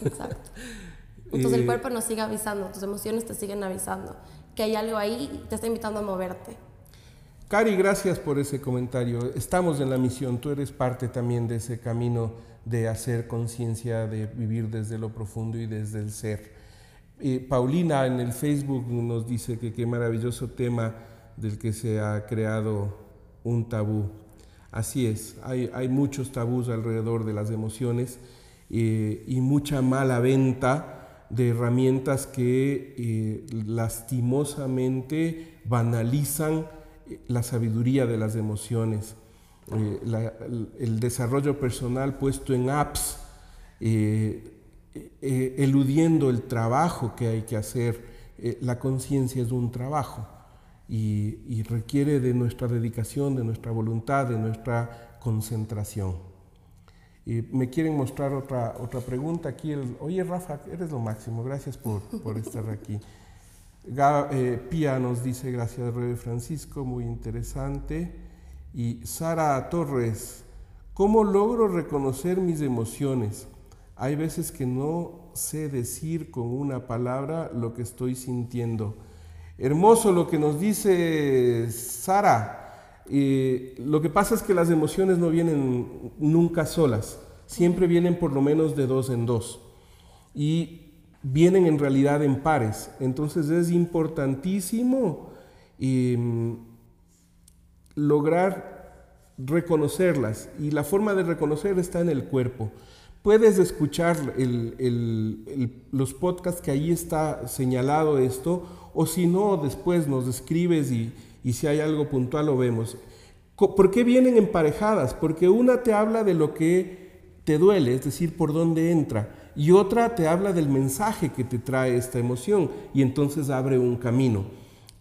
[0.02, 0.50] Exacto.
[1.32, 4.16] Entonces el cuerpo nos sigue avisando, tus emociones te siguen avisando,
[4.54, 6.56] que hay algo ahí y te está invitando a moverte.
[7.48, 9.32] Cari, gracias por ese comentario.
[9.36, 12.32] Estamos en la misión, tú eres parte también de ese camino
[12.64, 16.50] de hacer conciencia, de vivir desde lo profundo y desde el ser.
[17.48, 20.96] Paulina en el Facebook nos dice que qué maravilloso tema
[21.36, 22.98] del que se ha creado
[23.44, 24.10] un tabú.
[24.72, 28.18] Así es, hay, muchos tabús alrededor de las emociones
[28.70, 36.75] eh, y mucha mala venta de herramientas que eh, lastimosamente banalizan eh,
[37.28, 39.16] la sabiduría de las emociones.
[39.72, 40.00] Eh,
[40.78, 43.18] el desarrollo personal puesto en apps,
[43.80, 44.52] eh,
[45.20, 48.16] eh, eludiendo el trabajo que hay que hacer.
[48.60, 50.26] la conciencia es un trabajo
[50.88, 56.16] y, requiere de nuestra dedicación, de nuestra voluntad, de nuestra concentración.
[57.24, 59.74] me quieren mostrar otra, otra pregunta aquí.
[60.00, 61.42] Oye, Rafa, eres lo máximo.
[61.42, 63.00] Gracias por, por estar aquí.
[64.68, 68.12] Pía nos dice, gracias, Rey Francisco, muy interesante.
[68.74, 70.42] Y Sara Torres,
[70.92, 73.46] ¿cómo logro reconocer mis emociones?
[73.94, 78.96] Hay veces que no sé decir con una palabra lo que estoy sintiendo.
[79.56, 83.04] Hermoso lo que nos dice Sara.
[83.06, 88.42] lo que pasa es que las emociones no vienen nunca solas, siempre vienen por lo
[88.42, 89.60] menos de dos en dos.
[90.34, 90.85] Y
[91.32, 92.90] vienen en realidad en pares.
[93.00, 95.30] Entonces es importantísimo
[95.78, 96.56] em,
[97.94, 102.70] lograr reconocerlas y la forma de reconocer está en el cuerpo.
[103.22, 104.16] Puedes escuchar
[105.90, 111.12] los podcasts que ahí está señalado esto o si no, después nos escribes y,
[111.42, 112.96] y si hay algo puntual lo vemos.
[113.56, 115.12] ¿Por qué vienen emparejadas?
[115.12, 119.72] Porque una te habla de lo que te duele, es decir, por dónde entra, y
[119.72, 124.44] otra te habla del mensaje que te trae esta emoción y entonces abre un camino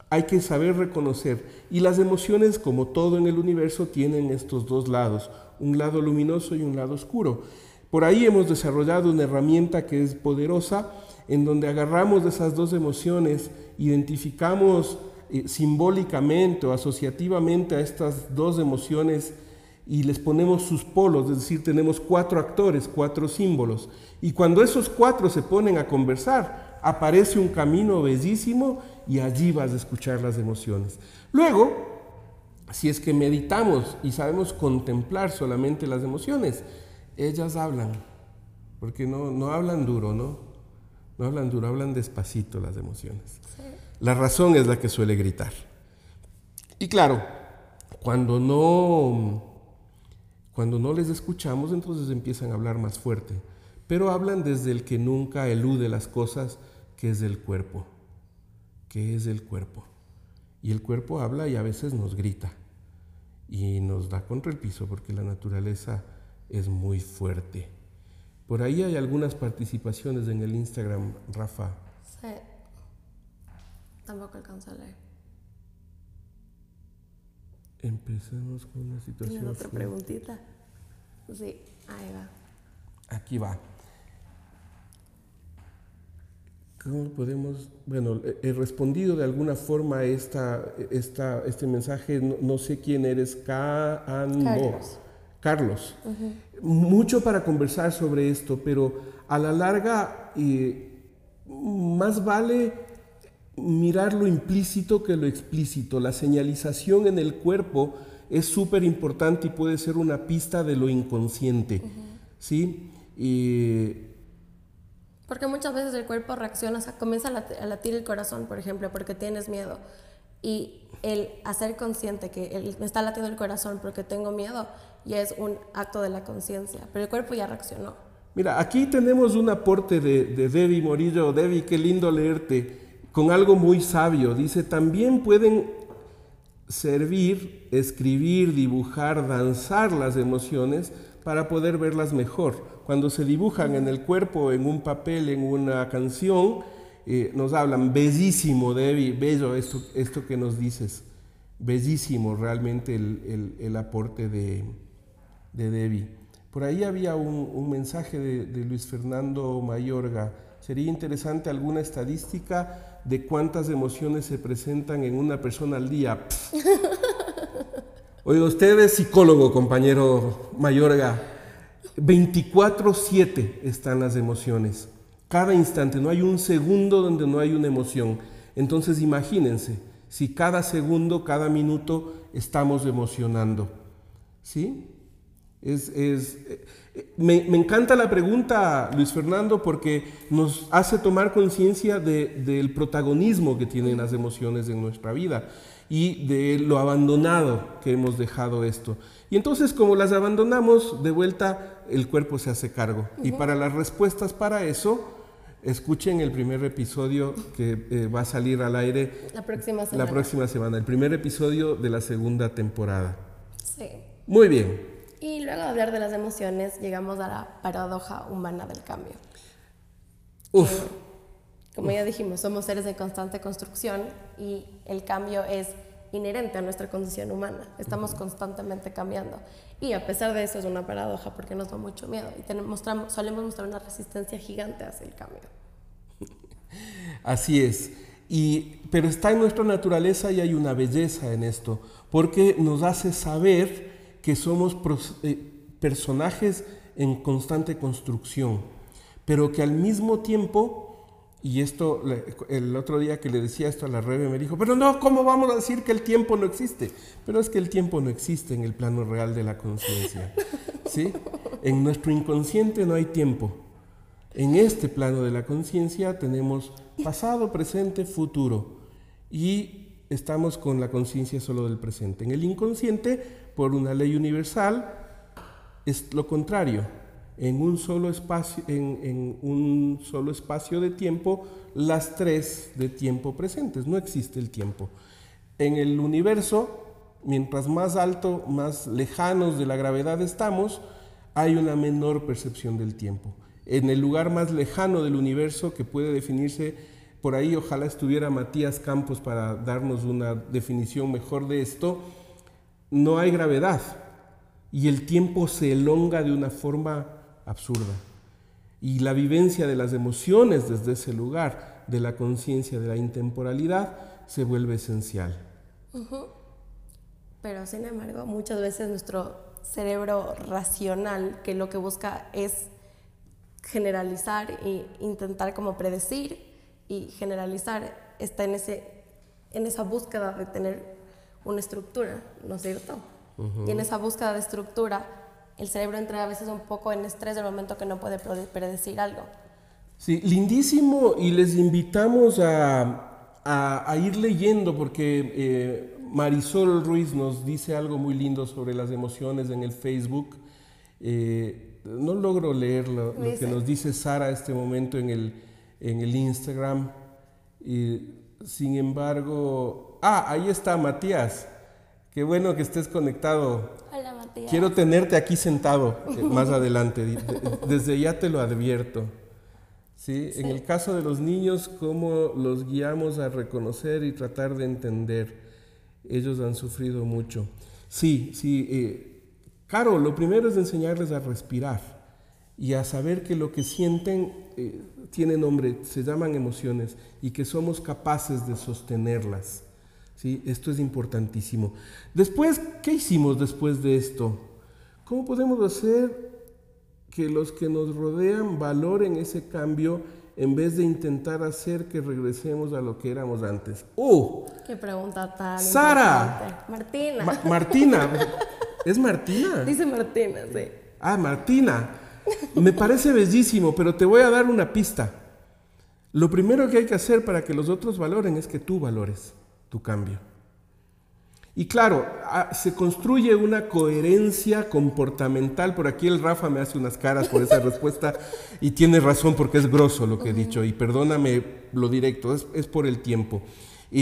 [0.10, 1.46] hay que saber reconocer.
[1.70, 6.56] Y las emociones, como todo en el universo, tienen estos dos lados, un lado luminoso
[6.56, 7.44] y un lado oscuro.
[7.90, 10.92] Por ahí hemos desarrollado una herramienta que es poderosa,
[11.28, 14.98] en donde agarramos esas dos emociones, identificamos
[15.30, 19.34] eh, simbólicamente o asociativamente a estas dos emociones
[19.88, 23.90] y les ponemos sus polos, es decir, tenemos cuatro actores, cuatro símbolos.
[24.22, 29.72] Y cuando esos cuatro se ponen a conversar, aparece un camino bellísimo y allí vas
[29.72, 30.98] a escuchar las emociones.
[31.32, 31.72] Luego,
[32.72, 36.64] si es que meditamos y sabemos contemplar solamente las emociones,
[37.16, 37.92] ellas hablan,
[38.80, 40.40] porque no, no hablan duro, ¿no?
[41.18, 43.40] No hablan duro, hablan despacito las emociones.
[44.00, 45.54] La razón es la que suele gritar.
[46.80, 47.24] Y claro,
[48.02, 49.55] cuando no,
[50.56, 53.36] cuando no les escuchamos, entonces empiezan a hablar más fuerte.
[53.88, 56.58] pero hablan desde el que nunca elude las cosas,
[56.98, 57.86] que es el cuerpo,
[58.90, 59.86] que es el cuerpo.
[60.64, 62.52] Y el cuerpo habla y a veces nos grita
[63.48, 66.04] y nos da contra el piso porque la naturaleza
[66.50, 67.70] es muy fuerte.
[68.48, 71.76] Por ahí hay algunas participaciones en el Instagram, Rafa.
[72.22, 72.34] Sí.
[74.06, 75.05] Tampoco alcanzo a leer.
[77.88, 79.30] Empecemos con una situación.
[79.42, 79.78] ¿Tienes otra fuerte.
[79.78, 80.40] preguntita?
[81.34, 82.30] Sí, ahí va.
[83.16, 83.58] Aquí va.
[86.84, 87.70] ¿Cómo podemos?
[87.88, 92.20] Bueno, he respondido de alguna forma esta, esta, este mensaje.
[92.22, 93.36] No, no sé quién eres.
[93.36, 94.46] Ca An- no.
[94.46, 95.00] Carlos.
[95.40, 95.96] Carlos.
[96.62, 100.92] Mucho para conversar sobre esto, pero a la larga eh,
[101.48, 102.74] más vale
[103.58, 106.00] mirar lo implícito que lo explícito.
[106.00, 107.96] La señalización en el cuerpo
[108.30, 111.82] es súper importante y puede ser una pista de lo inconsciente.
[112.40, 112.92] ¿Sí?
[113.18, 113.94] Y
[115.28, 118.46] Porque muchas veces el cuerpo reacciona, o sea, comienza a lat- a latir el corazón,
[118.46, 119.80] por ejemplo, porque tienes miedo.
[120.44, 124.68] Y el hacer consciente que el- me está latiendo el corazón porque tengo miedo
[125.04, 127.96] ya es un acto de la conciencia, pero el cuerpo ya reaccionó.
[128.36, 131.32] Mira, aquí tenemos un aporte de, de Debbie Morillo.
[131.32, 132.85] Debbie, qué lindo leerte,
[133.16, 134.36] con algo muy sabio.
[134.36, 135.72] Dice, también pueden
[136.68, 140.92] servir, escribir, dibujar, danzar las emociones
[141.24, 142.82] para poder verlas mejor.
[142.86, 146.60] Cuando se dibujan en el cuerpo, en un papel, en una canción,
[147.06, 151.04] eh, nos hablan, bellísimo, Debbie, bello esto, esto que nos dices.
[151.58, 154.66] Bellísimo realmente el, el- el aporte de,
[155.54, 156.10] de Debbie.
[156.52, 160.34] Por ahí había un, un mensaje de, de Luis Fernando Mayorga.
[160.60, 166.28] Sería interesante alguna estadística de cuántas emociones se presentan en una persona al día.
[166.28, 166.54] Pff.
[168.24, 171.22] Oiga, usted es psicólogo, compañero Mayorga.
[171.98, 174.90] 24/7 están las emociones.
[175.28, 178.20] Cada instante, no hay un segundo donde no hay una emoción.
[178.56, 179.78] Entonces imagínense,
[180.10, 183.70] si cada segundo, cada minuto estamos emocionando.
[184.42, 184.88] ¿Sí?
[185.62, 186.38] Es, es-
[187.18, 193.58] me, me encanta la pregunta, Luis Fernando, porque nos hace tomar conciencia de- del protagonismo
[193.58, 195.50] que tienen las emociones en nuestra vida
[195.90, 198.98] y de lo abandonado que hemos dejado esto.
[199.30, 203.08] Y entonces, como las abandonamos, de vuelta el cuerpo se hace cargo.
[203.24, 205.12] Y para las respuestas para eso,
[205.64, 210.06] escuchen el primer episodio que eh, va a salir al aire La próxima semana.
[210.06, 213.18] la próxima semana, el primer episodio de la segunda temporada.
[213.64, 213.88] Sí.
[214.28, 214.95] Muy bien.
[215.26, 219.14] Y luego de hablar de las emociones, llegamos a la paradoja humana del cambio.
[220.52, 220.86] Uf.
[221.74, 224.04] Como ya dijimos, somos seres de constante construcción
[224.38, 225.70] y el cambio es
[226.12, 227.68] inherente a nuestra condición humana.
[227.80, 229.40] Estamos constantemente cambiando.
[229.82, 232.70] Y a pesar de eso es una paradoja porque nos da mucho miedo y tenemos,
[232.70, 235.42] mostramos, solemos mostrar una resistencia gigante hacia el cambio.
[237.24, 237.90] Así es.
[238.30, 241.80] Y, pero está en nuestra naturaleza y hay una belleza en esto,
[242.12, 243.95] porque nos hace saber
[244.26, 244.76] que somos
[245.22, 245.38] eh,
[245.80, 246.64] personajes
[246.96, 248.62] en constante construcción,
[249.24, 251.06] pero que al mismo tiempo,
[251.44, 252.02] y esto
[252.50, 255.24] el otro día que le decía esto a la Rebe me dijo, pero no, ¿cómo
[255.24, 256.90] vamos a decir que el tiempo no existe?
[257.24, 260.34] Pero es que el tiempo no existe en el plano real de la conciencia.
[260.90, 261.14] ¿sí?
[261.62, 263.52] En nuestro inconsciente no hay tiempo.
[264.34, 266.72] En este plano de la conciencia tenemos
[267.04, 268.80] pasado, presente, futuro
[269.30, 272.24] y estamos con la conciencia solo del presente.
[272.24, 274.94] En el inconsciente, por una ley universal,
[275.86, 276.86] es lo contrario.
[277.38, 283.88] En un solo espacio, en, un solo espacio de tiempo, las tres de tiempo presentes.
[283.88, 284.90] No existe el tiempo.
[285.58, 286.86] En el universo,
[287.24, 290.82] mientras más alto, más lejanos de la gravedad estamos,
[291.34, 293.34] hay una menor percepción del tiempo.
[293.66, 296.76] En el lugar más lejano del universo, que puede definirse
[297.22, 302.00] por ahí, ojalá estuviera Matías Campos para darnos una definición mejor de esto,
[302.92, 303.82] no hay gravedad
[304.72, 307.08] y el tiempo se elonga de una forma
[307.46, 307.94] absurda.
[308.82, 313.98] Y la vivencia de las emociones desde ese lugar, de la conciencia de la intemporalidad,
[314.28, 315.36] se vuelve esencial.
[317.42, 322.66] Pero sin embargo, muchas veces nuestro cerebro racional, que lo que busca es
[323.64, 326.38] generalizar e intentar como predecir
[326.88, 328.84] y generalizar, está en, ese,
[329.52, 330.95] en esa búsqueda de tener
[331.46, 332.98] una estructura, ¿no es cierto?
[333.68, 335.06] Y en esa búsqueda de estructura,
[335.58, 339.00] el cerebro entra a veces un poco en estrés del momento que no puede predecir
[339.00, 339.22] algo.
[339.98, 347.46] Sí, lindísimo y les invitamos a, a- a ir leyendo porque eh, Marisol Ruiz nos
[347.46, 350.36] dice algo muy lindo sobre las emociones en el Facebook.
[351.02, 355.34] Eh, no logro leer lo, lo que nos dice Sara este momento en el,
[355.80, 356.90] en el Instagram.
[358.44, 361.48] Sin embargo, ah, ahí está Matías.
[362.12, 363.72] Qué bueno que estés conectado.
[363.92, 364.50] Hola, Matías.
[364.50, 367.18] Quiero tenerte aquí sentado eh, más adelante.
[367.68, 369.06] Desde ya te lo advierto.
[369.98, 370.32] ¿Sí?
[370.36, 375.40] En el caso de los niños, ¿cómo los guiamos a reconocer y tratar de entender?
[376.08, 377.48] Ellos han sufrido mucho.
[377.90, 378.68] Sí, sí.
[378.70, 379.12] eh,
[379.68, 381.82] Caro, lo primero es enseñarles a respirar
[382.58, 387.46] y a saber que lo que sienten eh, tiene nombre, se llaman emociones y que
[387.46, 389.65] somos capaces de sostenerlas.
[390.16, 390.42] ¿Sí?
[390.46, 391.74] Esto es importantísimo.
[392.14, 394.38] Después, ¿qué hicimos después de esto?
[395.04, 396.32] ¿Cómo podemos hacer
[397.12, 400.02] que los que nos rodean valoren ese cambio
[400.38, 403.86] en vez de intentar hacer que regresemos a lo que éramos antes?
[403.96, 404.46] ¡Oh!
[404.66, 406.40] Qué pregunta tan Sara.
[406.42, 406.72] importante.
[406.72, 407.24] Martina.
[407.24, 408.10] Ma- Martina.
[408.86, 409.64] ¿Es Martina?
[409.64, 410.68] Dice Martina, sí.
[411.00, 411.90] Ah, Martina.
[412.56, 415.12] Me parece bellísimo, pero te voy a dar una pista.
[416.12, 419.34] Lo primero que hay que hacer para que los otros valoren es que tú valores
[419.70, 420.20] tu cambio.
[421.58, 425.74] Y claro, ah, se construye una coherencia comportamental.
[425.74, 428.14] Por aquí el Rafa me hace unas caras por esa respuesta
[428.60, 430.66] y tiene razón porque es grosso lo que he dicho.
[430.66, 433.42] Y perdóname lo directo, es, es por el tiempo.
[433.90, 434.02] Y,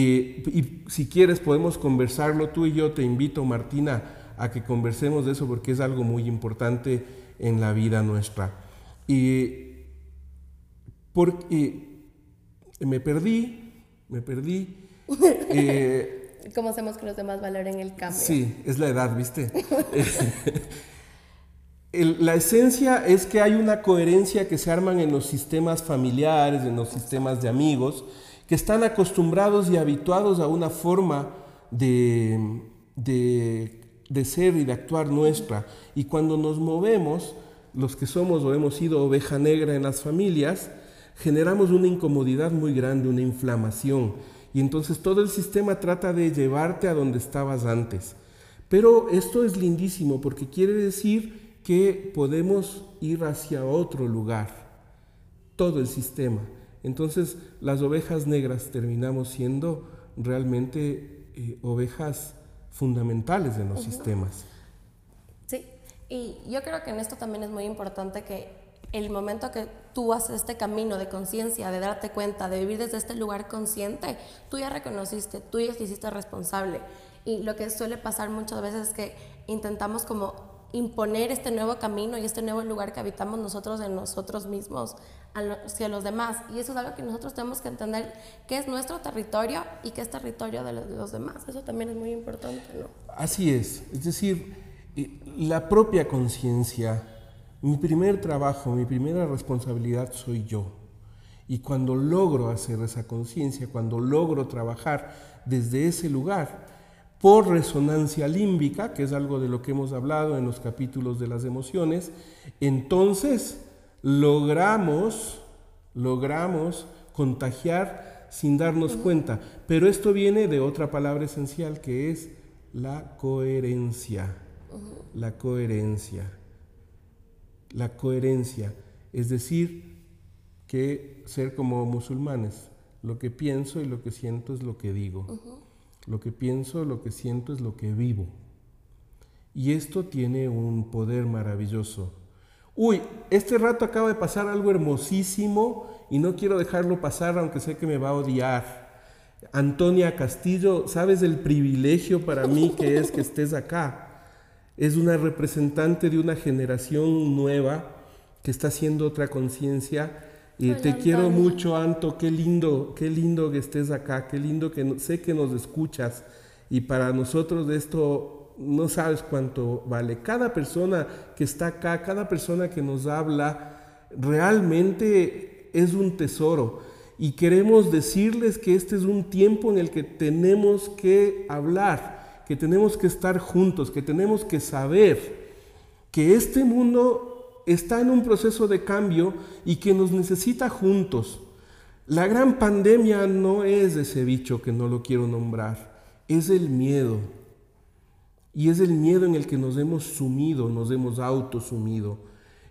[0.49, 2.93] y si quieres podemos conversarlo tú y yo.
[2.93, 4.01] Te invito, Martina,
[4.37, 7.05] a que conversemos de eso porque es algo muy importante
[7.37, 8.51] en la vida nuestra.
[9.05, 9.73] Y
[11.13, 12.01] porque
[12.79, 13.73] me perdí,
[14.09, 14.82] me perdí.
[15.49, 16.19] Eh,
[16.55, 18.19] ¿Cómo hacemos que los demás valoren el cambio?
[18.19, 19.49] Sí, es la edad, ¿viste?
[21.91, 26.63] El- la esencia es que hay una coherencia que se arman en los sistemas familiares,
[26.63, 28.03] en los sistemas de amigos,
[28.47, 31.29] que están acostumbrados y habituados a una forma
[31.71, 32.61] de,
[32.95, 35.65] de- de ser y de actuar nuestra.
[35.95, 37.35] Y cuando nos movemos,
[37.73, 40.71] los que somos o hemos sido oveja negra en las familias,
[41.15, 44.15] generamos una incomodidad muy grande, una inflamación.
[44.53, 48.15] Y entonces todo el sistema trata de llevarte a donde estabas antes.
[48.69, 54.49] Pero esto es lindísimo porque quiere decir que podemos ir hacia otro lugar,
[55.55, 56.41] todo el sistema.
[56.83, 59.87] Entonces las ovejas negras terminamos siendo
[60.17, 62.35] realmente eh, ovejas
[62.71, 64.45] fundamentales en los sistemas.
[65.47, 65.65] Sí,
[66.09, 68.62] y yo creo que en esto también es muy importante que
[68.93, 72.97] el momento que tú haces este camino de conciencia, de darte cuenta, de vivir desde
[72.97, 74.17] este lugar consciente,
[74.49, 76.79] tú ya reconociste, tú ya te hiciste responsable.
[77.25, 79.15] Y lo que suele pasar muchas veces es que
[79.47, 80.35] intentamos como
[80.73, 84.95] imponer este nuevo camino y este nuevo lugar que habitamos nosotros en nosotros mismos
[85.33, 86.37] hacia los demás.
[86.53, 88.11] Y eso es algo que nosotros tenemos que entender
[88.47, 91.43] que es nuestro territorio y que es territorio de los, de los demás.
[91.47, 92.87] Eso también es muy importante, ¿no?
[93.15, 94.55] Así es, es decir,
[94.95, 97.12] eh, la propia conciencia,
[97.63, 100.65] mi primer trabajo, mi primera responsabilidad soy yo.
[101.47, 106.67] Y cuando logro hacer esa conciencia, cuando logro trabajar desde ese lugar,
[107.21, 111.27] por resonancia límbica, que es algo de lo que hemos hablado en los capítulos de
[111.27, 112.11] las emociones,
[112.59, 113.63] entonces
[114.01, 115.41] logramos,
[115.93, 119.39] logramos contagiar sin darnos cuenta.
[119.67, 122.27] Pero esto viene de otra palabra esencial que es
[122.73, 124.35] la coherencia.
[125.13, 126.42] La coherencia.
[127.73, 128.73] La coherencia.
[129.11, 129.93] Es decir,
[130.67, 132.69] que ser como musulmanes,
[133.01, 135.27] lo que pienso y lo que siento es lo que digo.
[136.07, 138.27] Lo que pienso, lo que siento es lo que vivo.
[139.53, 142.13] Y esto tiene un poder maravilloso.
[142.75, 147.77] Uy, este rato acaba de pasar algo hermosísimo y no quiero dejarlo pasar aunque sé
[147.77, 148.91] que me va a odiar.
[149.51, 154.12] Antonia Castillo, ¿sabes el privilegio para mí que es que estés acá?
[154.77, 157.91] Es una representante de una generación nueva
[158.41, 160.29] que está haciendo otra conciencia.
[160.57, 164.83] Y te quiero mucho, Anto, qué lindo, qué lindo que estés acá, qué lindo que
[164.83, 166.23] no- sé que nos escuchas.
[166.69, 170.19] Y para nosotros de esto no sabes cuánto vale.
[170.21, 176.81] Cada persona que está acá, cada persona que nos habla, realmente es un tesoro.
[177.17, 182.55] Y queremos decirles que este es un tiempo en el que tenemos que hablar, que
[182.55, 185.53] tenemos que estar juntos, que tenemos que saber
[186.11, 189.33] que este mundo está en un proceso de cambio
[189.65, 191.39] y que nos necesita juntos.
[192.05, 197.17] La gran pandemia no es ese bicho que no lo quiero nombrar, es el miedo.
[198.53, 202.17] Y es el miedo en el que nos hemos sumido, nos hemos autosumido.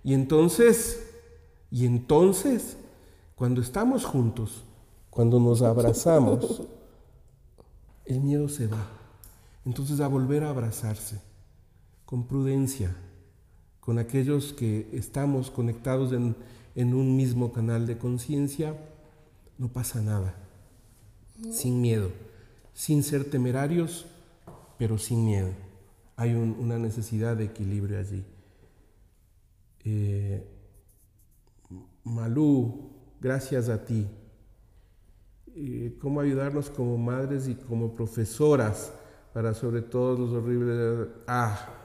[0.05, 1.11] Y entonces,
[1.71, 2.77] y entonces,
[3.35, 4.65] cuando estamos juntos,
[5.11, 6.63] cuando nos abrazamos,
[8.05, 9.02] el miedo se va.
[9.65, 11.21] Entonces a volver a abrazarse,
[12.05, 12.95] con prudencia,
[13.81, 16.37] con aquellos que estamos conectados en,
[16.75, 18.77] en un mismo canal de conciencia,
[19.59, 20.35] no pasa nada,
[21.53, 22.11] sin miedo,
[22.75, 24.07] sin ser temerarios,
[24.79, 25.51] pero sin miedo.
[26.17, 28.25] Hay un- una necesidad de equilibrio allí.
[29.85, 30.47] Eh,
[32.05, 32.91] Malú,
[33.21, 34.07] gracias a ti.
[35.55, 38.93] Eh, cómo ayudarnos como madres y como profesoras
[39.33, 41.09] para sobre todo los horribles...
[41.27, 41.79] Ah,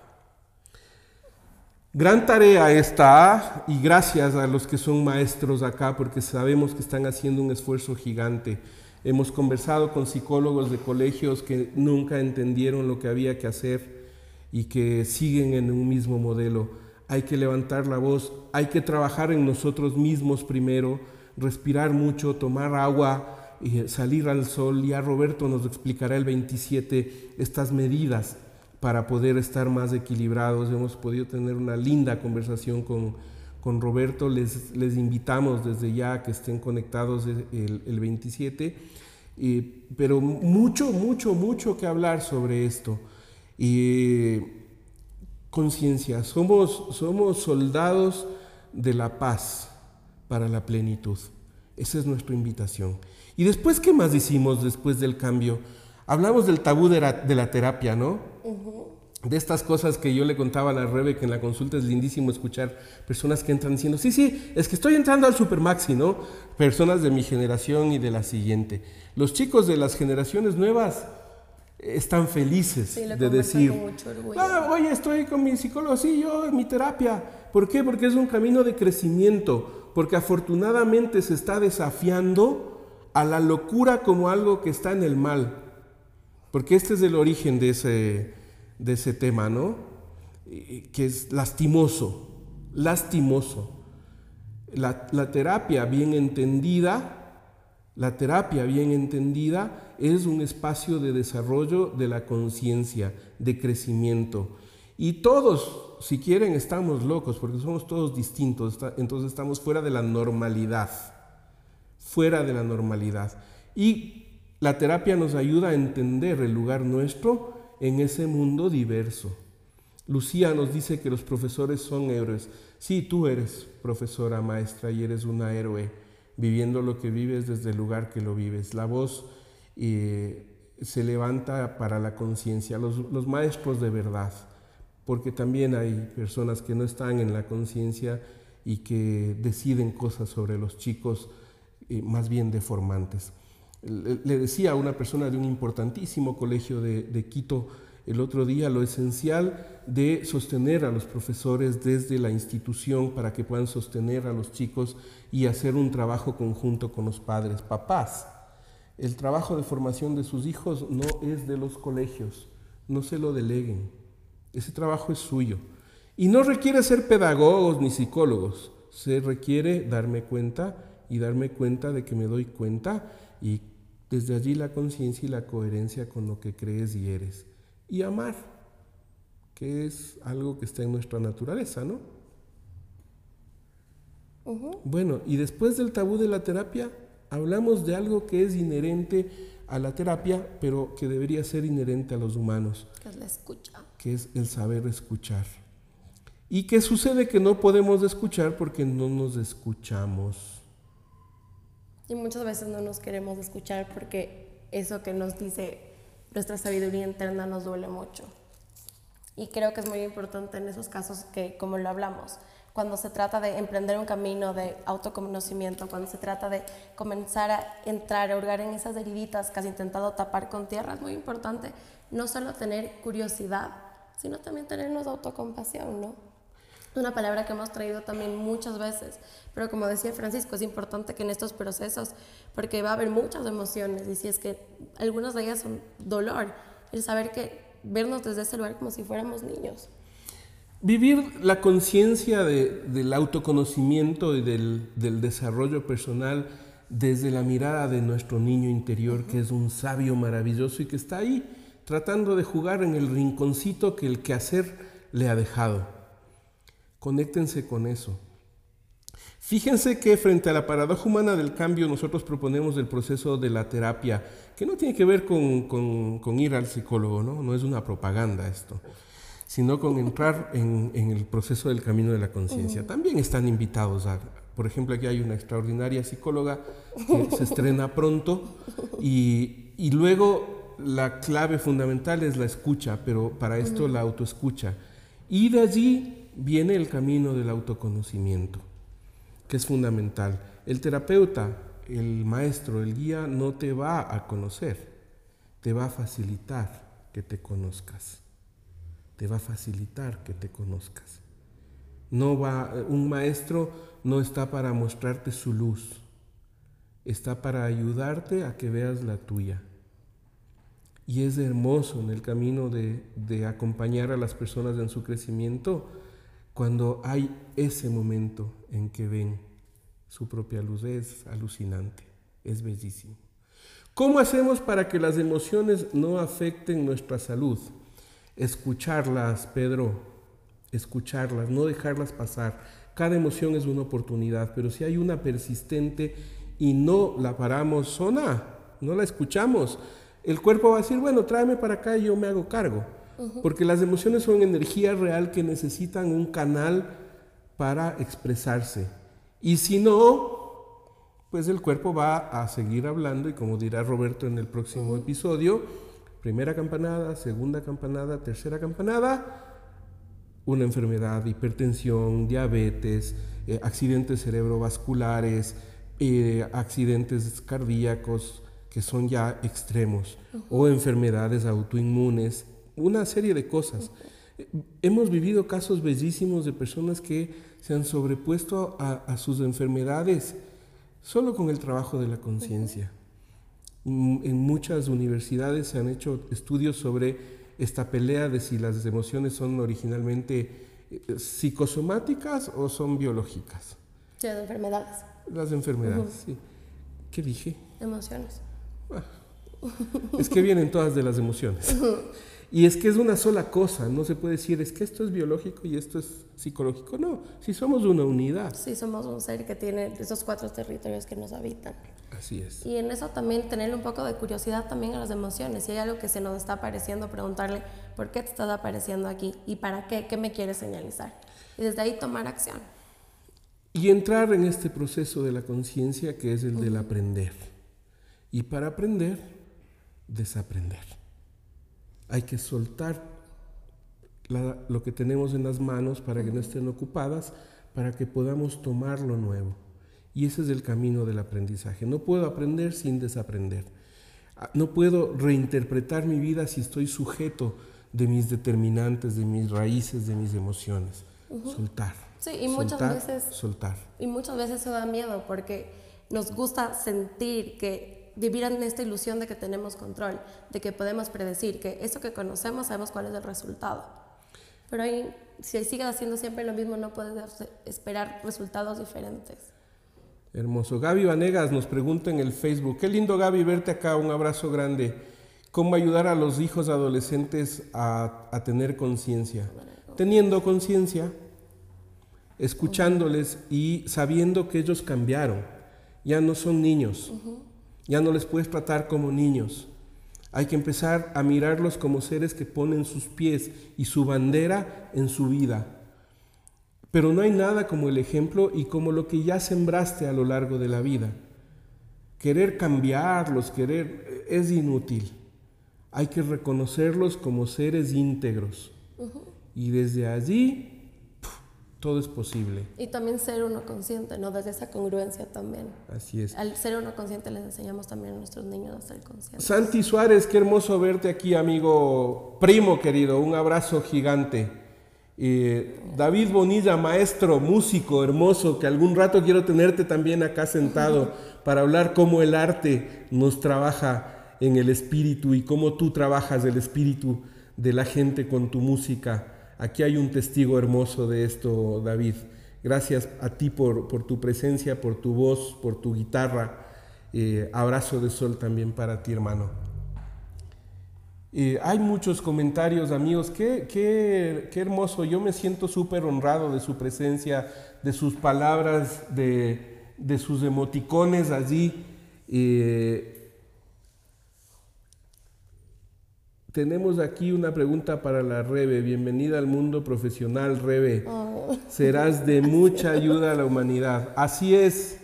[2.00, 7.08] Gran tarea esta y gracias a los que son maestros acá porque sabemos que están
[7.08, 8.60] haciendo un esfuerzo gigante.
[9.04, 14.10] Hemos conversado con psicólogos de colegios que nunca entendieron lo que había que hacer
[14.52, 16.70] y que siguen en un mismo modelo.
[17.08, 21.00] Hay que levantar la voz, hay que trabajar en nosotros mismos primero,
[21.36, 23.37] respirar mucho, tomar agua,
[23.88, 24.86] salir al sol.
[24.86, 28.38] Ya Roberto nos explicará el 27 estas medidas
[28.80, 30.70] para poder estar más equilibrados.
[30.70, 33.16] Hemos podido tener una linda conversación con,
[33.62, 34.30] con Roberto.
[34.30, 38.76] Les, les invitamos desde ya que estén conectados el, el 27.
[39.40, 43.00] Eh, pero mucho, mucho, mucho que hablar sobre esto.
[43.58, 44.40] Y
[45.50, 48.28] conciencia, somos, somos soldados
[48.74, 49.70] de la paz
[50.28, 51.18] para la plenitud.
[51.76, 52.98] Esa es nuestra invitación.
[53.38, 55.60] ¿Y después qué más hicimos después del cambio?
[56.08, 58.20] Hablamos del tabú de la, de la terapia, ¿no?
[59.24, 61.84] De estas cosas que yo le contaba a la Rebe, que en la consulta es
[61.84, 66.18] lindísimo escuchar personas que entran diciendo, sí, sí, es que estoy entrando al Supermaxi, ¿no?
[66.58, 68.82] Personas de mi generación y de la siguiente.
[69.16, 71.06] Los chicos de las generaciones nuevas
[71.78, 74.10] están felices Sí, de decir, mucho.
[74.38, 77.24] "Ah, oye, estoy con mi psicólogo, sí, yo en mi terapia.
[77.54, 77.84] ¿Por qué?
[77.84, 82.77] Porque es un camino de crecimiento, porque afortunadamente se está desafiando
[83.18, 85.56] a la locura como algo que está en el mal.
[86.52, 88.36] Porque este es el origen de ese,
[88.78, 89.76] de ese tema, ¿no?
[90.46, 92.44] Que es lastimoso,
[92.74, 93.72] lastimoso.
[94.72, 97.56] La, la terapia bien entendida,
[97.96, 104.58] la terapia bien entendida es un espacio de desarrollo de la conciencia, de crecimiento.
[104.96, 110.04] Y todos, si quieren, estamos locos porque somos todos distintos, entonces estamos fuera de la
[110.04, 111.17] normalidad
[112.08, 113.38] fuera de la normalidad.
[113.76, 114.28] Y
[114.62, 119.36] la terapia nos ayuda a entender el lugar nuestro en ese mundo diverso.
[120.08, 122.48] Lucía nos dice que los profesores son héroes.
[122.80, 125.92] Sí, tú eres profesora, maestra y eres una héroe,
[126.38, 128.74] viviendo lo que vives desde el lugar que lo vives.
[128.74, 129.26] La voz
[129.76, 130.48] eh,
[130.82, 134.34] se levanta para la conciencia, los, los maestros de verdad,
[135.06, 138.22] porque también hay personas que no están en la conciencia
[138.64, 141.30] y que deciden cosas sobre los chicos
[141.90, 143.34] más bien deformantes.
[143.82, 147.68] Le, le decía a una persona de un importantísimo colegio de, de Quito
[148.08, 153.44] el otro día lo esencial de sostener a los profesores desde la institución para que
[153.44, 154.96] puedan sostener a los chicos
[155.30, 158.26] y hacer un trabajo conjunto con los padres, papás.
[158.98, 162.48] El trabajo de formación de sus hijos no es de los colegios,
[162.88, 163.92] no se lo deleguen.
[164.54, 165.58] Ese trabajo es suyo.
[166.16, 172.04] Y no requiere ser pedagogos ni psicólogos, se requiere darme cuenta y darme cuenta de
[172.06, 173.62] que me doy cuenta y
[174.10, 177.46] desde allí la conciencia y la coherencia con lo que crees y eres.
[177.90, 178.36] Y amar,
[179.54, 182.00] que es algo que está en nuestra naturaleza, ¿no?
[184.86, 186.90] Bueno, y después del tabú de la terapia,
[187.30, 189.30] hablamos de algo que es inherente
[189.68, 193.74] a la terapia, pero que debería ser inherente a los humanos, Que es la escucha.
[193.98, 195.46] que es el saber escuchar.
[196.50, 200.57] ¿Y qué sucede que no podemos escuchar porque no nos escuchamos?
[202.08, 205.80] Y muchas veces no nos queremos escuchar porque eso que nos dice
[206.34, 208.24] nuestra sabiduría interna nos duele mucho.
[209.36, 212.40] Y creo que es muy importante en esos casos que, como lo hablamos,
[212.74, 216.64] cuando se trata de emprender un camino de autoconocimiento, cuando se trata de
[216.96, 221.02] comenzar a entrar, a hurgar en esas heriditas que has intentado tapar con tierra, es
[221.02, 221.72] muy importante
[222.12, 223.72] no solo tener curiosidad,
[224.18, 226.27] sino también tenernos autocompasión, ¿no?
[226.98, 229.20] Una palabra que hemos traído también muchas veces,
[229.54, 232.14] pero como decía Francisco, es importante que en estos procesos,
[232.56, 234.58] porque va a haber muchas emociones, y si es que
[234.98, 236.56] algunas de ellas son dolor,
[236.92, 239.90] el saber que vernos desde ese lugar como si fuéramos niños.
[240.82, 246.48] Vivir la conciencia de, del autoconocimiento y del, del, desarrollo personal
[246.90, 251.20] desde la mirada de nuestro niño interior, que es un sabio maravilloso y que está
[251.20, 251.48] ahí
[251.86, 254.80] tratando de jugar en el rinconcito que el quehacer
[255.12, 255.97] le ha dejado.
[257.00, 258.20] Conéctense con eso.
[259.40, 263.70] Fíjense que frente a la paradoja humana del cambio nosotros proponemos el proceso de la
[263.70, 264.22] terapia,
[264.58, 267.42] que no tiene que ver con, con, con ir al psicólogo, ¿no?
[267.42, 268.82] no es una propaganda esto,
[269.46, 272.86] sino con entrar en, el proceso del camino de la conciencia.
[272.86, 274.20] También están invitados a,
[274.56, 276.60] por ejemplo, aquí hay una extraordinaria psicóloga
[277.08, 278.44] que se estrena pronto
[279.00, 284.76] y, y luego la clave fundamental es la escucha, pero para esto la autoescucha.
[285.30, 288.60] Y de allí viene el camino del autoconocimiento,
[289.48, 290.40] que es fundamental.
[290.66, 291.58] El terapeuta,
[291.88, 294.88] el maestro, el guía no te va a conocer,
[295.62, 298.20] te va a facilitar que te conozcas.
[299.18, 301.22] Te va a facilitar que te conozcas.
[302.12, 303.72] No va un maestro
[304.04, 306.02] no está para mostrarte su luz.
[307.04, 309.64] Está para ayudarte a que veas la tuya.
[311.08, 315.90] Y es hermoso en el camino de, de acompañar a las personas en su crecimiento
[316.58, 319.40] cuando hay ese momento en que ven
[320.10, 320.84] su propia luz.
[320.84, 322.04] Es alucinante,
[322.44, 323.16] es bellísimo.
[323.94, 327.60] ¿Cómo hacemos para que las emociones no afecten nuestra salud?
[328.36, 330.02] Escucharlas, Pedro,
[330.72, 332.60] escucharlas, no dejarlas pasar.
[332.96, 336.16] Cada emoción es una oportunidad, pero si hay una persistente
[336.58, 338.44] y no la paramos, zona,
[338.82, 339.78] no la escuchamos,
[340.24, 342.97] el cuerpo va a decir, bueno, tráeme para acá y yo me hago cargo.
[343.42, 346.98] Porque las emociones son energía real que necesitan un canal
[347.58, 348.88] para expresarse.
[349.42, 350.38] Y si no,
[351.32, 355.62] pues el cuerpo va a seguir hablando y como dirá Roberto en el próximo episodio,
[356.22, 359.44] primera campanada, segunda campanada, tercera campanada,
[360.46, 363.16] una enfermedad, hipertensión, diabetes,
[363.48, 365.56] eh, accidentes cerebrovasculares,
[366.00, 370.18] eh, accidentes cardíacos, que son ya extremos,
[370.50, 372.46] o enfermedades autoinmunes,
[372.78, 373.92] una serie de cosas.
[374.82, 380.36] Hemos vivido casos bellísimos de personas que se han sobrepuesto a, sus enfermedades
[381.02, 382.92] solo con el trabajo de la conciencia.
[383.84, 387.18] Mm, en muchas universidades se han hecho estudios sobre
[387.58, 393.76] esta pelea de si las emociones son originalmente eh, psicosomáticas o son biológicas.
[394.18, 395.04] Sí, las enfermedades.
[395.34, 396.38] Las enfermedades, sí.
[397.12, 397.56] ¿Qué dije?
[397.80, 398.42] Emociones.
[400.20, 401.76] Es que vienen todas de las emociones.
[402.50, 405.12] Y es que es una sola cosa, no se puede decir, es que esto es
[405.12, 406.98] biológico y esto es psicológico.
[406.98, 408.56] No, si somos una unidad.
[408.56, 411.74] Sí, somos un ser que tiene esos cuatro territorios que nos habitan.
[412.18, 412.66] Así es.
[412.66, 415.66] Y en eso también tenerle un poco de curiosidad también a las emociones.
[415.66, 417.64] Si hay algo que se nos está apareciendo, preguntarle,
[417.98, 419.36] ¿por qué te está apareciendo aquí?
[419.46, 420.08] ¿Y para qué?
[420.08, 421.20] ¿Qué me quieres señalizar?
[421.58, 422.60] Y desde ahí tomar acción.
[423.74, 427.34] Y entrar en este proceso de la conciencia que es el del aprender.
[428.32, 429.20] Y para aprender,
[430.08, 430.97] desaprender.
[432.10, 433.02] Hay que soltar
[434.30, 437.34] lo que tenemos en las manos para que no estén ocupadas,
[437.74, 439.56] para que podamos tomar lo nuevo.
[440.14, 441.86] Y ese es el camino del aprendizaje.
[441.86, 443.66] No puedo aprender sin desaprender.
[444.36, 447.56] Ah, no puedo reinterpretar mi vida si estoy sujeto
[447.94, 451.06] de mis determinantes, de mis raíces, de mis emociones.
[451.46, 451.94] Soltar.
[452.20, 453.24] Sí, y muchas veces.
[453.32, 453.78] Soltar.
[454.00, 455.70] Y muchas veces eso da miedo porque
[456.10, 461.10] nos gusta sentir que vivir en esta ilusión de que tenemos control, de que podemos
[461.10, 463.86] predecir, que eso que conocemos sabemos cuál es el resultado.
[464.70, 467.14] Pero ahí, si sigues haciendo siempre lo mismo, no puedes
[467.66, 469.38] esperar resultados diferentes.
[470.34, 470.80] Hermoso.
[470.80, 474.94] Gaby Vanegas nos pregunta en el Facebook, qué lindo Gaby verte acá, un abrazo grande.
[475.52, 479.50] ¿Cómo ayudar a los hijos adolescentes a, a tener conciencia?
[479.96, 481.12] Teniendo conciencia,
[482.38, 485.42] escuchándoles y sabiendo que ellos cambiaron,
[486.04, 487.12] ya no son niños.
[487.88, 489.68] Ya no les puedes tratar como niños.
[490.32, 495.10] Hay que empezar a mirarlos como seres que ponen sus pies y su bandera en
[495.10, 495.78] su vida.
[496.92, 500.26] Pero no hay nada como el ejemplo y como lo que ya sembraste a lo
[500.26, 501.14] largo de la vida.
[502.20, 505.12] Querer cambiarlos, querer, es inútil.
[505.92, 508.72] Hay que reconocerlos como seres íntegros.
[509.56, 510.77] Y desde allí
[511.80, 512.66] todo es posible.
[512.78, 514.32] Y también ser uno consciente, ¿no?
[514.32, 515.68] Desde esa congruencia también.
[515.96, 516.36] Así es.
[516.36, 519.44] Al ser uno consciente les enseñamos también a nuestros niños a ser conscientes.
[519.44, 523.20] Santi Suárez, qué hermoso verte aquí, amigo primo querido.
[523.20, 524.50] Un abrazo gigante.
[525.18, 531.14] David Bonilla, maestro, músico, hermoso, que algún rato quiero tenerte también acá sentado
[531.44, 536.58] para hablar cómo el arte nos trabaja en el espíritu y cómo tú trabajas el
[536.58, 537.22] espíritu
[537.56, 539.37] de la gente con tu música.
[539.60, 542.16] Aquí hay un testigo hermoso de esto, David.
[542.64, 546.68] Gracias a ti por, tu presencia, por tu voz, por tu guitarra.
[547.14, 549.50] Eh, abrazo de sol también para ti, hermano.
[551.34, 553.32] Eh, hay muchos comentarios, amigos.
[553.32, 555.06] Qué, qué, hermoso.
[555.06, 557.48] Yo me siento súper honrado de su presencia,
[557.84, 561.86] de sus palabras, de, sus emoticones allí.
[562.28, 563.27] Eh,
[566.58, 568.82] tenemos aquí una pregunta para la Rebe.
[568.82, 571.04] Bienvenida al mundo profesional, Rebe.
[571.06, 571.56] Oh.
[571.68, 574.10] Serás de mucha ayuda a la humanidad.
[574.16, 574.98] Así es,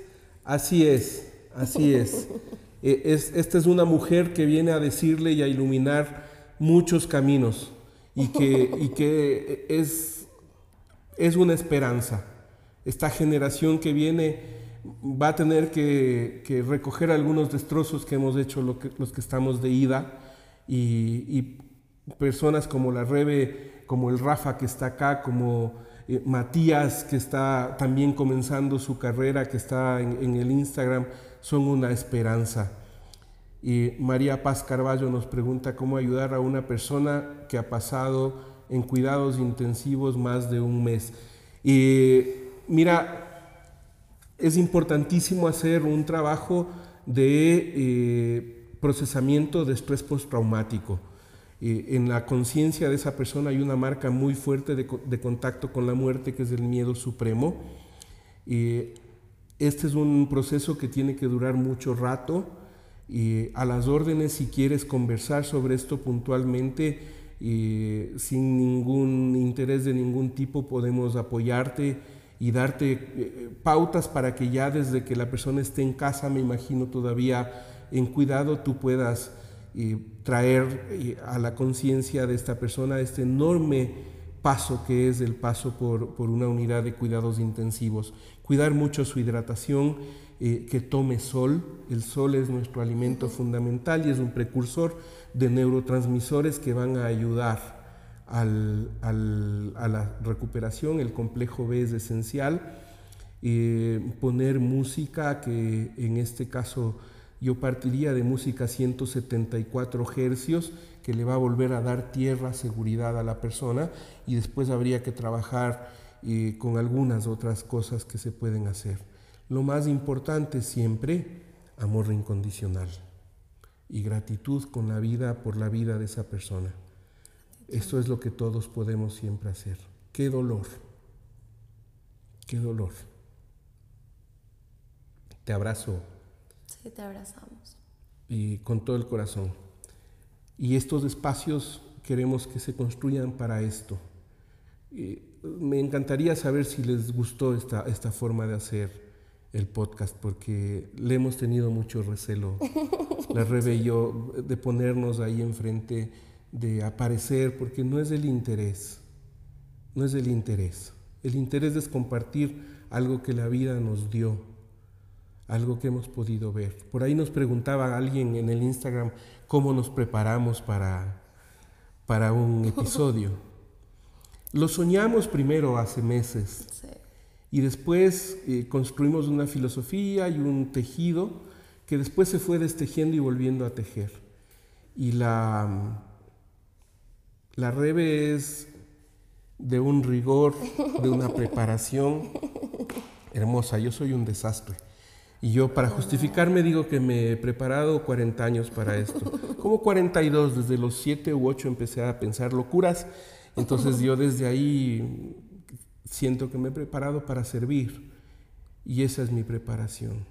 [0.44, 2.28] así es, así es.
[2.82, 3.32] E, es.
[3.36, 6.26] Esta es una mujer que viene a decirle y a iluminar
[6.58, 7.72] muchos caminos
[8.16, 10.26] y que, y que es,
[11.18, 12.26] es una esperanza.
[12.84, 14.40] Esta generación que viene
[15.04, 18.62] va a tener que, que recoger algunos destrozos que hemos hecho
[18.98, 20.20] los que estamos de ida
[20.68, 21.60] y,
[22.18, 25.74] personas como la Rebe, como el Rafa que está acá, como
[26.08, 31.06] eh, Matías que está también comenzando su carrera, que está en, el Instagram,
[31.40, 32.72] son una esperanza.
[33.62, 38.82] Y María Paz Carballo nos pregunta cómo ayudar a una persona que ha pasado en
[38.82, 41.14] cuidados intensivos más de un mes.
[41.64, 42.26] Y
[42.68, 43.24] mira,
[44.38, 46.68] es importantísimo hacer un trabajo
[47.06, 51.00] de eh, procesamiento de estrés postraumático.
[51.62, 55.88] Eh, en la conciencia de esa persona hay una marca muy fuerte de, contacto con
[55.88, 57.56] la muerte, que es el miedo supremo.
[58.46, 58.96] Eh,
[59.58, 62.46] este es un proceso que tiene que durar mucho rato.
[63.08, 67.00] y a las órdenes, si quieres conversar sobre esto puntualmente,
[67.40, 72.00] sin ningún interés de ningún tipo, podemos apoyarte
[72.44, 76.42] y darte eh, pautas para que ya desde que la persona esté en casa, me
[76.42, 77.50] imagino todavía
[77.94, 79.32] en cuidado tú puedas
[79.76, 85.36] eh, traer eh, a la conciencia de esta persona este enorme paso que es el
[85.36, 88.14] paso por, una unidad de cuidados intensivos.
[88.42, 89.98] Cuidar mucho su hidratación,
[90.40, 91.64] eh, que tome sol.
[91.90, 94.98] El sol es nuestro alimento fundamental y es un precursor
[95.34, 97.84] de neurotransmisores que van a ayudar
[98.28, 101.00] a la recuperación.
[101.00, 102.80] El complejo B es esencial.
[104.20, 106.98] poner música que en este caso
[107.44, 110.72] yo partiría de música 174 hercios
[111.04, 113.92] que le va a volver a dar tierra, seguridad a la persona
[114.26, 115.92] y después habría que trabajar
[116.24, 119.00] eh, con algunas otras cosas que se pueden hacer.
[119.50, 121.42] Lo más importante siempre,
[121.78, 122.88] amor incondicional
[123.90, 126.74] y gratitud con la vida por la vida de esa persona.
[127.68, 129.80] Esto es lo que todos podemos siempre hacer.
[130.14, 130.66] Qué dolor,
[132.48, 132.94] qué dolor.
[135.44, 136.13] Te abrazo
[136.82, 137.78] Sí, te abrazamos.
[138.28, 139.54] Y con todo el corazón.
[140.58, 143.98] Y estos espacios queremos que se construyan para esto.
[145.42, 149.04] me encantaría saber si les gustó esta, esta forma de hacer
[149.52, 152.58] el podcast, porque le hemos tenido mucho recelo,
[153.34, 156.12] la Rebe y yo, de ponernos ahí enfrente,
[156.52, 159.00] de aparecer, porque no es el interés,
[159.96, 160.94] no es el interés.
[161.22, 164.53] El interés es compartir algo que la vida nos dio
[165.48, 166.76] algo que hemos podido ver.
[166.92, 169.12] Por ahí nos preguntaba alguien en el Instagram
[169.48, 171.22] cómo nos preparamos para,
[172.06, 173.32] para un episodio.
[174.52, 176.84] Lo soñamos primero hace meses
[177.52, 181.42] y después eh, construimos una filosofía y un tejido
[181.86, 184.12] que después se fue destejiendo y volviendo a tejer.
[184.96, 186.02] Y la,
[187.56, 188.68] la Rebe es
[189.58, 190.56] de un rigor,
[191.02, 192.32] de una preparación
[193.34, 193.80] hermosa.
[193.80, 194.76] Yo soy un desastre.
[195.44, 199.30] Y yo para justificarme digo que me he preparado 40 años para esto.
[199.60, 203.08] Como 42, desde los 7 u 8 empecé a pensar locuras.
[203.58, 205.36] Entonces yo desde ahí
[206.10, 208.14] siento que me he preparado para servir.
[208.86, 210.26] Y esa es mi preparación.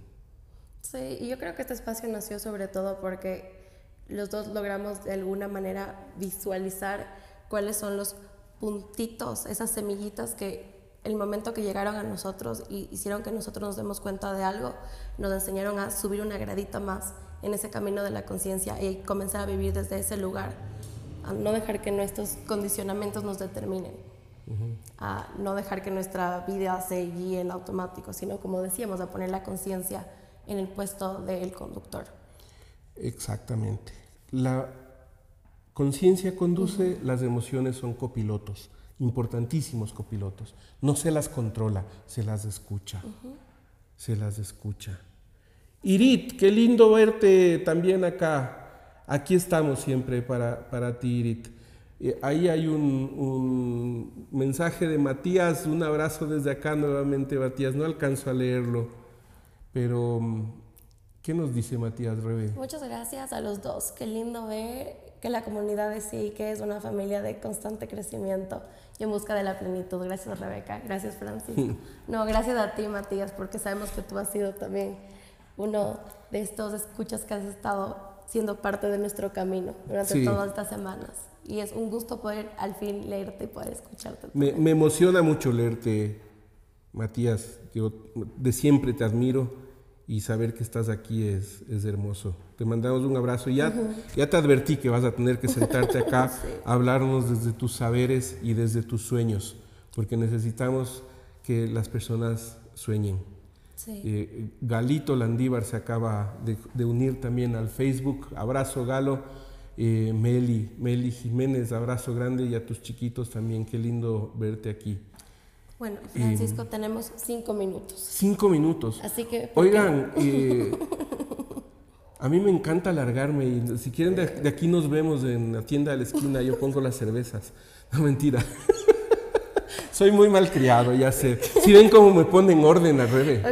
[0.81, 5.13] Sí, y yo creo que este espacio nació sobre todo porque los dos logramos de
[5.13, 7.15] alguna manera visualizar
[7.51, 8.17] cuáles son los
[8.61, 10.72] puntitos, esas semillitas que
[11.05, 14.75] el momento que llegaron a nosotros y hicieron que nosotros nos demos cuenta de algo,
[15.19, 19.43] nos enseñaron a subir una gradita más en ese camino de la conciencia y comenzar
[19.43, 20.53] a vivir desde ese lugar,
[21.25, 23.93] a no dejar que nuestros condicionamientos nos determinen,
[24.99, 29.31] a no dejar que nuestra vida se guíe en automático, sino como decíamos, a poner
[29.31, 30.07] la conciencia
[30.47, 32.05] en el puesto del conductor.
[32.97, 33.93] Exactamente.
[34.31, 34.69] La
[35.75, 40.55] conciencia conduce, las emociones son copilotos importantísimos copilotos.
[40.81, 43.03] No se las controla, se las escucha.
[43.97, 44.99] Se las escucha.
[45.83, 49.03] Irit, qué lindo verte también acá.
[49.07, 51.49] Aquí estamos siempre para, para ti, Irit.
[52.01, 52.83] Eh, ahí hay un,
[53.17, 57.75] un, mensaje de Matías, un abrazo desde acá nuevamente, Matías.
[57.75, 58.89] No alcanzo a leerlo,
[59.73, 60.53] pero mm,
[61.23, 62.51] ¿qué nos dice Matías Rebe?
[62.57, 63.93] Muchas gracias a los dos.
[63.93, 68.61] Qué lindo ver que la comunidad de sí, que es una familia de constante crecimiento
[68.99, 70.05] y en busca de la plenitud.
[70.05, 71.77] Gracias Rebeca, gracias Francisco.
[72.09, 74.97] No, gracias a ti Matías, porque sabemos que tú has sido también
[75.57, 76.01] uno
[76.33, 77.97] de estos escuchas que has estado
[78.27, 81.11] siendo parte de nuestro camino durante todas estas semanas.
[81.45, 84.27] Y es un gusto poder al fin leerte y poder escucharte.
[84.35, 86.21] Me, me emociona mucho leerte,
[86.93, 87.61] Matías.
[87.73, 87.93] Yo
[88.37, 89.62] de siempre te admiro
[90.07, 92.37] y saber que estás aquí es, es hermoso.
[92.57, 93.51] Te mandamos un abrazo.
[93.51, 93.73] Ya,
[94.17, 96.33] ya te advertí que vas a tener que sentarte acá
[96.65, 99.57] a hablarnos desde tus saberes y desde tus sueños,
[99.95, 101.03] porque necesitamos
[101.43, 103.19] que las personas sueñen.
[103.89, 108.29] Eh, Galito Landívar se acaba de, unir también al Facebook.
[108.37, 109.23] Abrazo, Galo.
[109.77, 113.65] Eh, Meli, Meli Jiménez, abrazo grande y a tus chiquitos también.
[113.65, 114.99] Qué lindo verte aquí.
[115.83, 117.99] Bueno, Francisco, tenemos cinco minutos.
[117.99, 119.01] Cinco minutos.
[119.03, 119.51] Así que.
[119.57, 120.71] Oigan, eh,
[122.21, 125.91] a mí me encanta alargarme y si quieren de, aquí nos vemos en la tienda
[125.91, 127.53] de la esquina, yo pongo las cervezas.
[127.91, 128.47] No, mentira.
[129.93, 131.41] Soy muy mal criado, ya sé.
[131.43, 133.43] Si ven cómo me ponen orden al revés.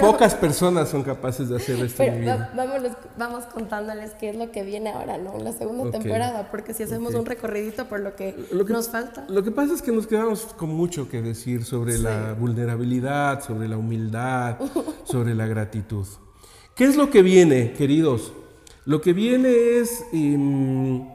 [0.00, 2.52] Pocas personas son capaces de hacer esto en mi vida.
[3.16, 5.38] vamos contándoles qué es lo que viene ahora, ¿no?
[5.38, 8.34] La segunda temporada, porque si hacemos un recorridito por lo que,
[8.68, 9.24] nos falta.
[9.28, 13.68] Lo que pasa es que nos quedamos con mucho que decir sobre la vulnerabilidad, sobre
[13.68, 14.56] la humildad,
[15.04, 16.06] sobre la gratitud.
[16.74, 18.32] ¿Qué es lo que viene, queridos?
[18.84, 21.06] Lo que viene es em,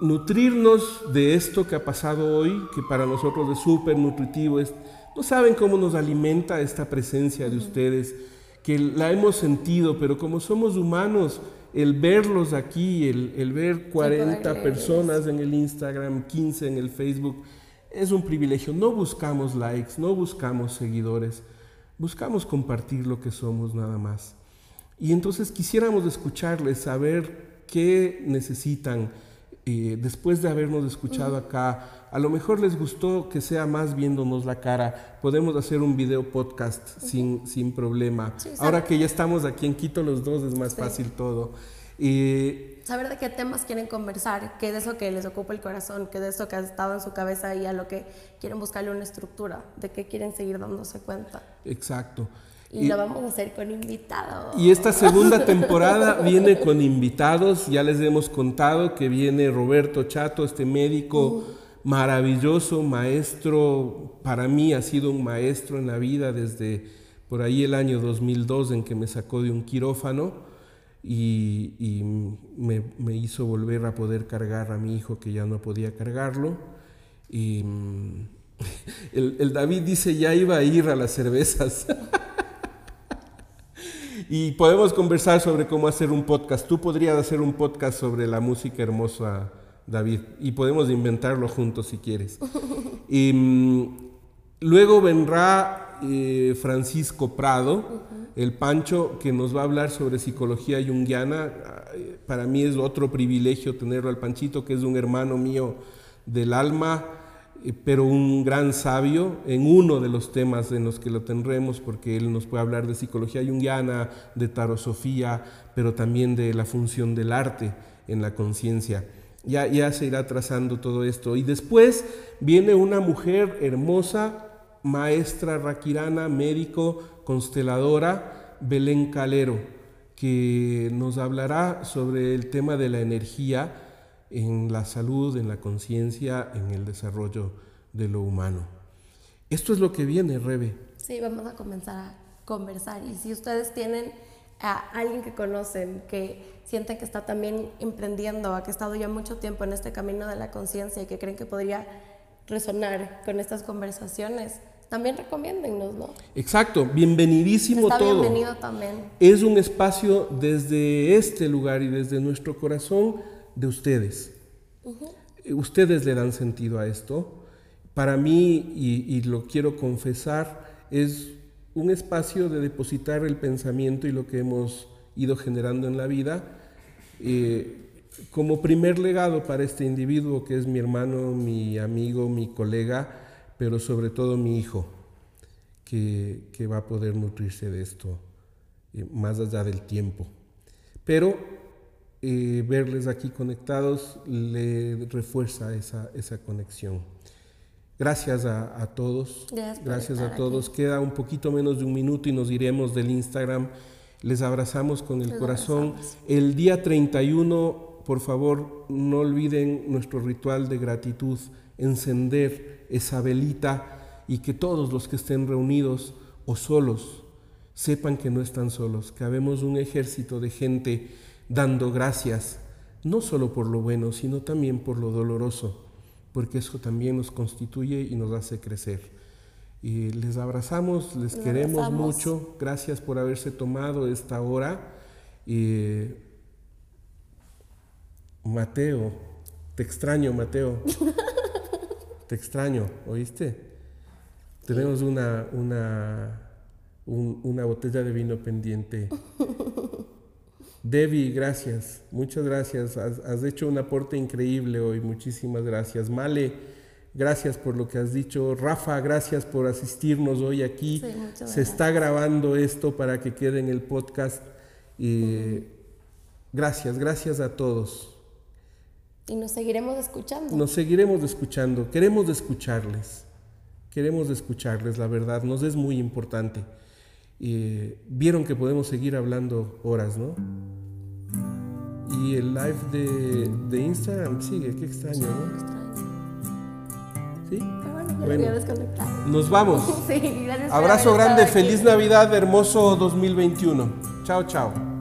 [0.00, 4.72] nutrirnos de esto que ha pasado hoy, que para nosotros es súper nutritivo, es
[5.16, 8.14] no saben cómo nos alimenta esta presencia de ustedes,
[8.62, 11.40] que la hemos sentido, pero como somos humanos,
[11.72, 17.44] el verlos aquí, el, ver 40 personas en el Instagram, 15 en el Facebook,
[17.90, 18.74] es un privilegio.
[18.74, 21.42] No buscamos likes, no buscamos seguidores,
[21.96, 24.34] buscamos compartir lo que somos nada más.
[24.98, 29.10] Y entonces quisiéramos escucharles, saber qué necesitan
[29.68, 34.44] eh, después de habernos escuchado acá a lo mejor les gustó que sea más viéndonos
[34.44, 35.18] la cara.
[35.20, 38.32] Podemos hacer un video podcast sin, sin problema.
[38.58, 41.52] Ahora que ya estamos aquí en Quito los dos es más fácil todo.
[41.98, 46.08] Y saber de qué temas quieren conversar, qué es eso que les ocupa el corazón,
[46.12, 48.06] qué es eso que ha estado en su cabeza y a lo que
[48.40, 51.42] quieren buscarle una estructura, de qué quieren seguir dándose cuenta.
[51.64, 52.28] Exacto.
[52.72, 54.58] Y, lo vamos a hacer con invitados.
[54.58, 60.44] Y esta segunda temporada viene con invitados, ya les hemos contado que viene Roberto Chato,
[60.44, 61.44] este médico
[61.84, 66.84] maravilloso maestro, para mí ha sido un maestro en la vida desde
[67.28, 70.34] por ahí el año 2002 en que me sacó de un quirófano
[71.04, 72.02] y,
[72.56, 76.56] me, hizo volver a poder cargar a mi hijo que ya no podía cargarlo.
[77.28, 78.28] Y mm,
[79.12, 81.86] el, el David dice, ya iba a ir a las cervezas.
[84.28, 86.66] y podemos conversar sobre cómo hacer un podcast.
[86.66, 89.52] Tú podrías hacer un podcast sobre la música hermosa
[89.86, 92.38] David, y podemos inventarlo juntos si quieres.
[93.08, 93.96] Y, mm,
[94.60, 98.02] luego vendrá eh, Francisco Prado,
[98.34, 101.52] el Pancho, que nos va a hablar sobre psicología junguiana.
[102.26, 105.76] Para mí es otro privilegio tenerlo al Panchito, que es un hermano mío
[106.26, 107.04] del alma,
[107.72, 112.16] pero un gran sabio en uno de los temas en los que lo tendremos, porque
[112.16, 115.44] él nos puede hablar de psicología junguiana, de tarosofía,
[115.74, 117.74] pero también de la función del arte
[118.08, 119.04] en la conciencia.
[119.44, 121.36] Ya, se irá trazando todo esto.
[121.36, 122.04] Y después
[122.40, 124.48] viene una mujer hermosa,
[124.82, 129.58] maestra raquirana, médico, consteladora, Belén Calero,
[130.16, 133.85] que nos hablará sobre el tema de la energía
[134.30, 137.52] en la salud, en la conciencia, en el desarrollo
[137.92, 138.66] de lo humano.
[139.50, 140.74] Esto es lo que viene, Rebe.
[140.96, 142.14] Sí, vamos a comenzar a
[142.44, 143.02] conversar.
[143.04, 144.12] Y si ustedes tienen
[144.60, 149.36] a alguien que conocen, que sienten que está también emprendiendo, que ha estado ya mucho
[149.36, 151.86] tiempo en este camino de la conciencia y que creen que podría
[152.46, 154.54] resonar con estas conversaciones,
[154.88, 156.10] también recomiéndennos, ¿no?
[156.34, 158.20] Exacto, bienvenidísimo Está todo.
[158.20, 159.10] Bienvenido también.
[159.18, 163.16] Es un espacio desde este lugar y desde nuestro corazón
[163.56, 164.34] de ustedes.
[165.50, 167.44] Ustedes le dan sentido a esto.
[167.94, 171.32] Para mí, y lo quiero confesar, es
[171.74, 174.86] un espacio de depositar el pensamiento y lo que hemos
[175.16, 176.44] ido generando en la vida
[177.20, 177.82] eh,
[178.30, 183.08] como primer legado para este individuo que es mi hermano, mi amigo, mi colega,
[183.58, 184.86] pero sobre todo mi hijo,
[185.84, 188.18] que, va a poder nutrirse de esto
[188.94, 190.26] eh, más allá del tiempo.
[191.04, 191.36] Pero
[192.28, 197.00] eh, verles aquí conectados le refuerza esa, esa conexión.
[198.00, 199.46] Gracias a, todos.
[199.84, 200.68] Gracias, a todos.
[200.68, 203.68] Queda un poquito menos de un minuto y nos iremos del Instagram.
[204.22, 205.94] Les abrazamos con el corazón.
[206.26, 211.38] El día 31, por favor, no olviden nuestro ritual de gratitud,
[211.78, 216.14] encender esa velita y que todos los que estén reunidos
[216.44, 217.22] o solos
[217.72, 221.10] sepan que no están solos, que habemos un ejército de gente
[221.48, 222.58] dando gracias,
[223.04, 225.84] no solo por lo bueno, sino también por lo doloroso,
[226.32, 229.00] porque eso también nos constituye y nos hace crecer.
[229.82, 232.16] Y les abrazamos, les Les queremos abrazamos.
[232.16, 234.94] mucho, gracias por haberse tomado esta hora.
[235.46, 236.06] Y
[238.44, 239.12] Mateo,
[239.74, 240.82] te extraño, Mateo.
[242.28, 243.76] te extraño, ¿oíste?
[244.66, 246.40] Tenemos una, una,
[247.06, 249.08] un- una botella de vino pendiente.
[250.88, 252.96] Debbie, gracias, muchas gracias.
[252.96, 256.08] Has, has hecho un aporte increíble hoy, muchísimas gracias.
[256.08, 256.52] Male,
[257.12, 258.54] gracias por lo que has dicho.
[258.54, 260.98] Rafa, gracias por asistirnos hoy aquí.
[260.98, 261.56] Sí, Se gracias.
[261.58, 264.42] está grabando esto para que quede en el podcast.
[266.52, 268.16] Gracias, gracias a todos.
[269.28, 270.56] Y nos seguiremos escuchando.
[270.56, 273.24] Nos seguiremos escuchando, queremos escucharles,
[273.90, 276.64] queremos escucharles, la verdad, nos es muy importante.
[277.38, 280.34] Vieron que podemos seguir hablando horas, ¿no?
[282.22, 285.76] Y el live de, de Instagram sigue, qué extraño, ¿no?
[287.50, 287.58] ¿Sí?
[287.58, 288.44] Pero bueno.
[289.26, 289.82] Nos vamos.
[290.70, 293.88] Abrazo grande, feliz Navidad, hermoso 2021.
[294.24, 294.95] Chao, chao.